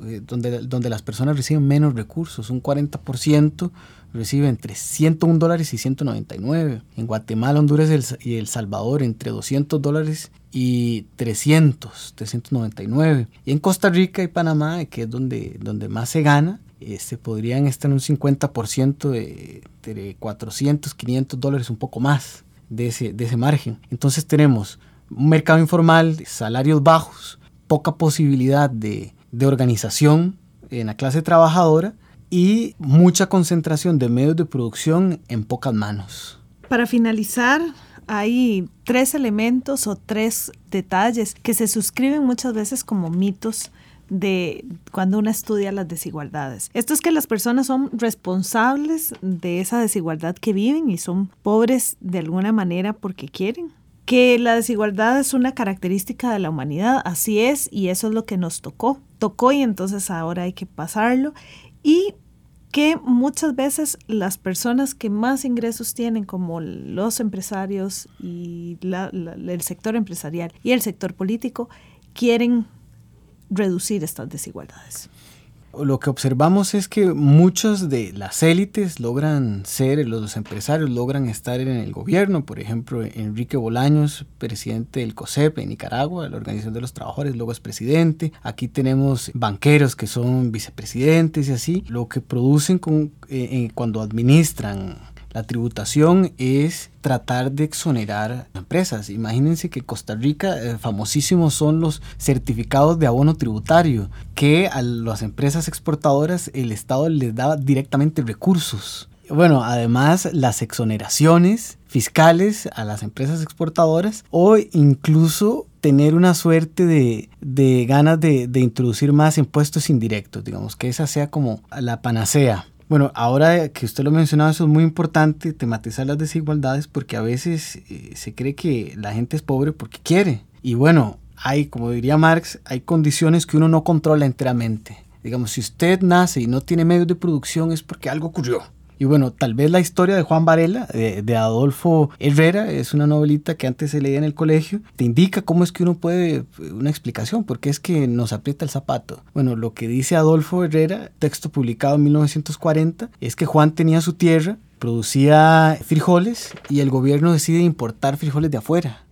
eh, 0.03 0.21
donde, 0.25 0.61
donde 0.61 0.89
las 0.89 1.03
personas 1.03 1.37
reciben 1.37 1.67
menos 1.67 1.93
recursos, 1.93 2.49
un 2.49 2.63
40% 2.63 3.71
recibe 4.13 4.47
entre 4.47 4.73
101 4.73 5.37
dólares 5.37 5.73
y 5.73 5.77
199. 5.77 6.81
En 6.95 7.07
Guatemala, 7.07 7.59
Honduras 7.59 8.17
y 8.21 8.37
El 8.37 8.47
Salvador 8.47 9.03
entre 9.03 9.29
200 9.29 9.81
dólares 9.81 10.31
y 10.59 11.05
300, 11.17 12.13
399. 12.15 13.27
Y 13.45 13.51
en 13.51 13.59
Costa 13.59 13.91
Rica 13.91 14.23
y 14.23 14.27
Panamá, 14.27 14.85
que 14.85 15.03
es 15.03 15.09
donde, 15.09 15.55
donde 15.61 15.87
más 15.87 16.09
se 16.09 16.23
gana, 16.23 16.59
este, 16.79 17.15
podrían 17.15 17.67
estar 17.67 17.89
en 17.89 17.93
un 17.93 17.99
50% 17.99 19.11
de, 19.11 19.61
de 19.83 20.15
400, 20.17 20.95
500 20.95 21.39
dólares, 21.39 21.69
un 21.69 21.77
poco 21.77 21.99
más 21.99 22.43
de 22.69 22.87
ese, 22.87 23.13
de 23.13 23.25
ese 23.25 23.37
margen. 23.37 23.77
Entonces 23.91 24.25
tenemos 24.25 24.79
un 25.11 25.29
mercado 25.29 25.59
informal, 25.59 26.17
salarios 26.25 26.81
bajos, 26.81 27.37
poca 27.67 27.97
posibilidad 27.97 28.67
de, 28.67 29.13
de 29.31 29.45
organización 29.45 30.39
en 30.71 30.87
la 30.87 30.97
clase 30.97 31.21
trabajadora 31.21 31.93
y 32.31 32.73
mucha 32.79 33.27
concentración 33.27 33.99
de 33.99 34.09
medios 34.09 34.35
de 34.35 34.45
producción 34.45 35.21
en 35.27 35.43
pocas 35.43 35.75
manos. 35.75 36.39
Para 36.67 36.87
finalizar, 36.87 37.61
hay 38.07 38.69
tres 38.83 39.13
elementos 39.13 39.87
o 39.87 39.95
tres 39.95 40.51
detalles 40.71 41.35
que 41.35 41.53
se 41.53 41.67
suscriben 41.67 42.25
muchas 42.25 42.53
veces 42.53 42.83
como 42.83 43.09
mitos 43.09 43.71
de 44.09 44.65
cuando 44.91 45.19
uno 45.19 45.29
estudia 45.29 45.71
las 45.73 45.87
desigualdades. 45.87 46.69
Esto 46.73 46.93
es 46.93 47.01
que 47.01 47.11
las 47.11 47.27
personas 47.27 47.67
son 47.67 47.89
responsables 47.91 49.13
de 49.21 49.59
esa 49.59 49.79
desigualdad 49.79 50.35
que 50.35 50.53
viven 50.53 50.89
y 50.89 50.97
son 50.97 51.29
pobres 51.43 51.97
de 51.99 52.19
alguna 52.19 52.53
manera 52.53 52.93
porque 52.93 53.27
quieren. 53.27 53.73
que 54.05 54.39
la 54.39 54.55
desigualdad 54.55 55.19
es 55.19 55.33
una 55.33 55.51
característica 55.51 56.31
de 56.31 56.39
la 56.39 56.49
humanidad, 56.49 57.01
así 57.03 57.39
es, 57.39 57.67
y 57.73 57.89
eso 57.89 58.07
es 58.07 58.13
lo 58.13 58.23
que 58.23 58.37
nos 58.37 58.61
tocó. 58.61 59.01
Tocó 59.19 59.51
y 59.51 59.61
entonces 59.61 60.09
ahora 60.09 60.43
hay 60.43 60.53
que 60.53 60.65
pasarlo. 60.65 61.33
Y 61.83 62.13
que 62.71 62.97
muchas 62.97 63.55
veces 63.55 63.97
las 64.07 64.37
personas 64.37 64.93
que 64.93 65.09
más 65.09 65.45
ingresos 65.45 65.93
tienen, 65.93 66.25
como 66.25 66.59
los 66.59 67.19
empresarios 67.19 68.07
y 68.19 68.77
el 68.81 69.61
sector 69.61 69.95
empresarial 69.95 70.53
y 70.63 70.71
el 70.71 70.81
sector 70.81 71.13
político, 71.13 71.69
quieren 72.13 72.67
reducir 73.49 74.03
estas 74.03 74.29
desigualdades 74.29 75.09
lo 75.83 75.99
que 75.99 76.09
observamos 76.09 76.73
es 76.73 76.87
que 76.87 77.13
muchos 77.13 77.89
de 77.89 78.11
las 78.13 78.43
élites 78.43 78.99
logran 78.99 79.65
ser, 79.65 80.07
los 80.07 80.37
empresarios 80.37 80.89
logran 80.89 81.29
estar 81.29 81.59
en 81.59 81.69
el 81.69 81.91
gobierno. 81.91 82.45
Por 82.45 82.59
ejemplo, 82.59 83.03
Enrique 83.03 83.57
Bolaños, 83.57 84.25
presidente 84.37 84.99
del 85.01 85.15
COSEP 85.15 85.59
en 85.59 85.69
Nicaragua, 85.69 86.29
la 86.29 86.37
Organización 86.37 86.73
de 86.73 86.81
los 86.81 86.93
Trabajadores, 86.93 87.35
luego 87.35 87.51
es 87.51 87.59
presidente. 87.59 88.31
Aquí 88.43 88.67
tenemos 88.67 89.31
banqueros 89.33 89.95
que 89.95 90.07
son 90.07 90.51
vicepresidentes 90.51 91.49
y 91.49 91.51
así. 91.51 91.83
Lo 91.87 92.07
que 92.07 92.21
producen 92.21 92.79
con, 92.79 93.11
eh, 93.29 93.49
eh, 93.51 93.71
cuando 93.73 94.01
administran 94.01 94.97
la 95.37 95.43
tributación 95.43 96.33
es 96.39 96.89
tratar 97.01 97.51
de 97.51 97.63
exonerar 97.63 98.47
empresas. 98.55 99.11
Imagínense 99.11 99.69
que 99.69 99.83
Costa 99.83 100.15
Rica, 100.15 100.59
eh, 100.59 100.79
famosísimos 100.79 101.53
son 101.53 101.79
los 101.79 102.01
certificados 102.17 102.97
de 102.97 103.05
abono 103.05 103.35
tributario, 103.35 104.09
que 104.33 104.67
a 104.67 104.81
las 104.81 105.21
empresas 105.21 105.67
exportadoras 105.67 106.49
el 106.55 106.71
Estado 106.71 107.07
les 107.07 107.35
daba 107.35 107.55
directamente 107.55 108.23
recursos. 108.23 109.09
Bueno, 109.29 109.63
además 109.63 110.27
las 110.33 110.63
exoneraciones 110.63 111.77
fiscales 111.85 112.67
a 112.73 112.83
las 112.83 113.03
empresas 113.03 113.43
exportadoras 113.43 114.25
o 114.31 114.57
incluso 114.57 115.67
tener 115.81 116.15
una 116.15 116.33
suerte 116.33 116.87
de, 116.87 117.29
de 117.41 117.85
ganas 117.85 118.19
de 118.19 118.59
introducir 118.59 119.13
más 119.13 119.37
impuestos 119.37 119.91
indirectos, 119.91 120.43
digamos, 120.43 120.75
que 120.75 120.89
esa 120.89 121.05
sea 121.05 121.29
como 121.29 121.61
la 121.79 122.01
panacea. 122.01 122.65
Bueno, 122.89 123.11
ahora 123.15 123.67
que 123.69 123.85
usted 123.85 124.03
lo 124.05 124.11
mencionaba, 124.11 124.51
eso 124.51 124.63
es 124.63 124.69
muy 124.69 124.83
importante, 124.83 125.51
tematizar 125.51 126.07
las 126.07 126.17
desigualdades, 126.17 126.87
porque 126.87 127.17
a 127.17 127.21
veces 127.21 127.81
eh, 127.89 128.13
se 128.15 128.33
cree 128.33 128.55
que 128.55 128.93
la 128.95 129.13
gente 129.13 129.35
es 129.35 129.41
pobre 129.41 129.73
porque 129.73 129.99
quiere. 130.01 130.43
Y 130.61 130.75
bueno, 130.75 131.19
hay, 131.35 131.65
como 131.65 131.91
diría 131.91 132.17
Marx, 132.17 132.59
hay 132.63 132.81
condiciones 132.81 133.45
que 133.45 133.57
uno 133.57 133.67
no 133.67 133.83
controla 133.83 134.25
enteramente. 134.25 134.97
Digamos, 135.21 135.51
si 135.51 135.59
usted 135.59 136.01
nace 136.01 136.39
y 136.39 136.47
no 136.47 136.61
tiene 136.61 136.85
medios 136.85 137.07
de 137.07 137.15
producción 137.15 137.73
es 137.73 137.83
porque 137.83 138.09
algo 138.09 138.27
ocurrió. 138.27 138.61
Y 138.99 139.05
bueno, 139.05 139.31
tal 139.31 139.53
vez 139.53 139.71
la 139.71 139.79
historia 139.79 140.15
de 140.15 140.23
Juan 140.23 140.45
Varela, 140.45 140.87
de, 140.87 141.37
Adolfo 141.37 142.09
Herrera, 142.19 142.71
es 142.71 142.93
una 142.93 143.07
novelita 143.07 143.55
que 143.55 143.67
antes 143.67 143.91
se 143.91 144.01
leía 144.01 144.17
en 144.17 144.23
el 144.23 144.33
colegio, 144.33 144.81
te 144.95 145.05
indica 145.05 145.41
cómo 145.41 145.63
es 145.63 145.71
que 145.71 145.83
uno 145.83 145.95
puede, 145.95 146.45
una 146.71 146.89
explicación, 146.89 147.43
porque 147.43 147.69
es 147.69 147.79
que 147.79 148.07
nos 148.07 148.33
aprieta 148.33 148.65
el 148.65 148.71
zapato. 148.71 149.23
Bueno, 149.33 149.55
lo 149.55 149.73
que 149.73 149.87
dice 149.87 150.15
Adolfo 150.15 150.63
Herrera, 150.63 151.11
texto 151.19 151.49
publicado 151.49 151.95
en 151.95 152.03
1940, 152.03 153.09
es 153.21 153.35
que 153.35 153.45
Juan 153.45 153.71
tenía 153.71 154.01
su 154.01 154.13
tierra, 154.13 154.57
producía 154.79 155.77
frijoles 155.83 156.53
y 156.69 156.79
el 156.79 156.89
gobierno 156.89 157.33
decide 157.33 157.59
importar 157.59 158.17
frijoles 158.17 158.51
de 158.51 158.57
afuera 158.57 159.06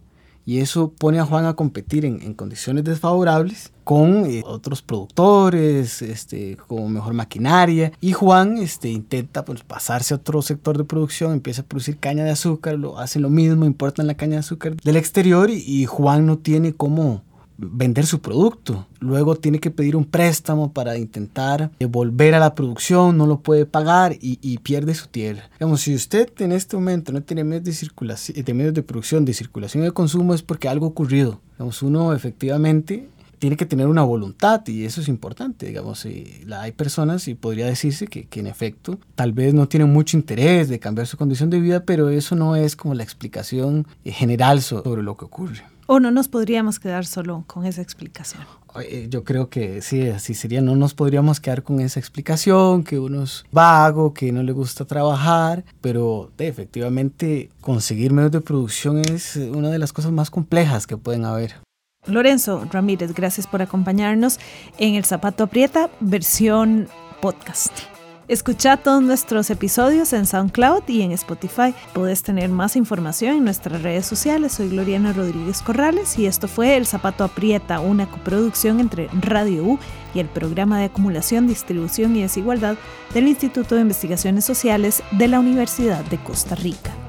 y 0.46 0.60
eso 0.60 0.92
pone 0.92 1.20
a 1.20 1.26
Juan 1.26 1.46
a 1.46 1.56
competir 1.56 2.06
en, 2.06 2.34
condiciones 2.36 2.84
desfavorables 2.84 3.72
con 3.84 4.26
eh, 4.26 4.44
otros 4.46 4.82
productores, 4.82 6.02
este, 6.02 6.58
con 6.68 6.92
mejor 6.92 7.14
maquinaria. 7.14 7.92
Y 8.00 8.14
Juan 8.14 8.58
este, 8.58 8.90
intenta 8.90 9.44
pues, 9.44 9.64
pasarse 9.64 10.14
a 10.14 10.18
otro 10.18 10.42
sector 10.42 10.78
de 10.78 10.84
producción, 10.84 11.34
empieza 11.34 11.64
a 11.64 11.66
producir 11.66 11.98
caña 11.98 12.24
de 12.24 12.32
azúcar, 12.32 12.76
lo 12.76 13.00
hacen 13.00 13.24
lo 13.24 13.30
mismo, 13.30 13.66
importan 13.66 14.08
la 14.08 14.16
caña 14.16 14.34
de 14.34 14.40
azúcar 14.40 14.76
del 14.76 14.98
exterior 14.98 15.50
y 15.50 15.86
Juan 15.86 16.26
no 16.26 16.38
tiene 16.38 16.74
cómo 16.74 17.24
vender 17.58 18.06
su 18.06 18.20
producto. 18.22 18.88
Luego 19.00 19.36
tiene 19.36 19.60
que 19.60 19.72
pedir 19.72 19.96
un 19.96 20.06
préstamo 20.06 20.74
para 20.74 20.98
intentar 20.98 21.72
volver 21.89 22.36
a 22.36 22.39
la 22.39 22.56
producción, 22.56 23.18
no 23.18 23.28
lo 23.28 23.39
puede 23.39 23.65
pagar 23.65 24.18
y, 24.20 24.58
pierde 24.60 24.96
su 24.96 25.08
tierra. 25.08 25.50
Digamos, 25.60 25.82
si 25.82 25.94
usted 25.94 26.30
en 26.39 26.52
este 26.52 26.76
momento 26.76 27.12
no 27.12 27.22
tiene 27.22 27.44
medios 27.44 27.65
de, 27.65 27.74
circulación, 27.74 28.44
de 28.44 28.54
medios 28.54 28.74
de 28.74 28.84
producción, 28.84 29.26
de 29.26 29.34
circulación 29.34 29.84
y 29.84 29.86
de 29.86 29.91
consumo, 29.91 30.34
es 30.34 30.41
porque 30.41 30.68
algo 30.68 30.88
ha 30.88 30.89
ocurrido. 30.89 31.39
Digamos, 31.58 31.84
uno 31.84 32.13
efectivamente 32.13 33.08
tiene 33.38 33.58
que 33.58 33.65
tener 33.65 33.88
una 33.88 34.02
voluntad 34.02 34.65
y 34.68 34.86
eso 34.86 35.02
es 35.02 35.08
importante. 35.08 35.68
Digamos, 35.68 36.06
hay 36.06 36.72
personas 36.72 37.28
y 37.28 37.36
podría 37.36 37.68
decirse 37.68 38.08
que, 38.08 38.26
que, 38.26 38.39
en 38.39 38.48
efecto 38.48 38.98
tal 39.13 39.34
vez 39.34 39.54
no 39.54 39.68
tienen 39.68 39.91
mucho 39.91 40.18
interés 40.18 40.68
de 40.68 40.80
cambiar 40.80 41.06
su 41.06 41.18
condición 41.18 41.50
de 41.50 41.60
vida, 41.60 41.84
pero 41.84 42.10
eso 42.10 42.36
no 42.36 42.56
es 42.56 42.76
como 42.76 42.96
la 42.96 43.04
explicación 43.04 43.86
general 44.04 44.62
sobre 44.62 45.04
lo 45.04 45.15
que 45.15 45.26
ocurre. 45.26 45.63
¿O 45.88 46.00
no 46.00 46.12
nos 46.12 46.28
podríamos 46.28 46.80
quedar 46.80 47.06
solo 47.06 47.43
con 47.48 47.65
esa 47.65 47.82
explicación? 47.82 48.43
Yo 49.10 49.24
creo 49.24 49.50
que 49.50 49.82
sí, 49.82 50.10
así 50.10 50.34
sería. 50.34 50.62
No 50.62 50.76
nos 50.76 50.93
podríamos 50.93 51.39
quedar 51.39 51.63
con 51.63 51.80
esa 51.80 52.00
explicación, 52.00 52.84
que 52.84 53.00
uno 53.00 53.24
es 53.24 53.45
vago, 53.52 54.13
que 54.13 54.32
no 54.32 54.43
le 54.43 54.52
gusta 54.52 54.84
trabajar, 54.84 55.63
pero 55.80 56.32
efectivamente 56.38 57.50
conseguir 57.62 58.12
medios 58.12 58.32
de 58.32 58.41
producción 58.41 59.00
es 59.00 59.38
una 59.38 59.69
de 59.69 59.80
las 59.80 59.93
cosas 59.93 60.12
más 60.12 60.30
complejas 60.30 60.88
que 60.88 60.98
pueden 60.98 61.24
haber. 61.24 61.56
Lorenzo 62.06 62.67
Ramírez, 62.71 63.13
gracias 63.13 63.48
por 63.48 63.62
acompañarnos 63.62 64.39
en 64.78 64.95
El 64.95 65.06
Zapato 65.06 65.45
Aprieta, 65.45 65.89
versión 66.02 66.88
podcast. 67.21 67.95
Escucha 68.28 68.78
todos 68.78 69.04
nuestros 69.04 69.52
episodios 69.52 70.12
en 70.12 70.26
SoundCloud 70.26 70.82
y 70.88 71.04
en 71.04 71.12
Spotify. 71.12 71.76
Puedes 71.94 72.24
tener 72.24 72.50
más 72.50 72.76
información 72.76 73.36
en 73.36 73.44
nuestras 73.44 73.84
redes 73.84 74.08
sociales. 74.08 74.54
Soy 74.54 74.70
Gloriana 74.70 75.14
Rodríguez 75.14 75.62
Corrales 75.62 76.18
y 76.18 76.26
esto 76.26 76.48
fue 76.48 76.76
El 76.76 76.88
Zapato 76.88 77.24
Aprieta, 77.24 77.80
una 77.80 78.10
coproducción 78.10 78.80
entre 78.80 79.10
Radio 79.22 79.64
U 79.64 79.80
y 80.16 80.20
el 80.22 80.28
Programa 80.28 80.80
de 80.80 80.86
Acumulación, 80.86 81.46
Distribución 81.46 82.16
y 82.16 82.24
Desigualdad 82.24 82.78
del 83.14 83.28
Instituto 83.28 83.76
de 83.76 83.82
Investigaciones 83.82 84.44
Sociales 84.44 85.04
de 85.12 85.28
la 85.28 85.40
Universidad 85.40 86.04
de 86.06 86.18
Costa 86.18 86.56
Rica. 86.56 87.05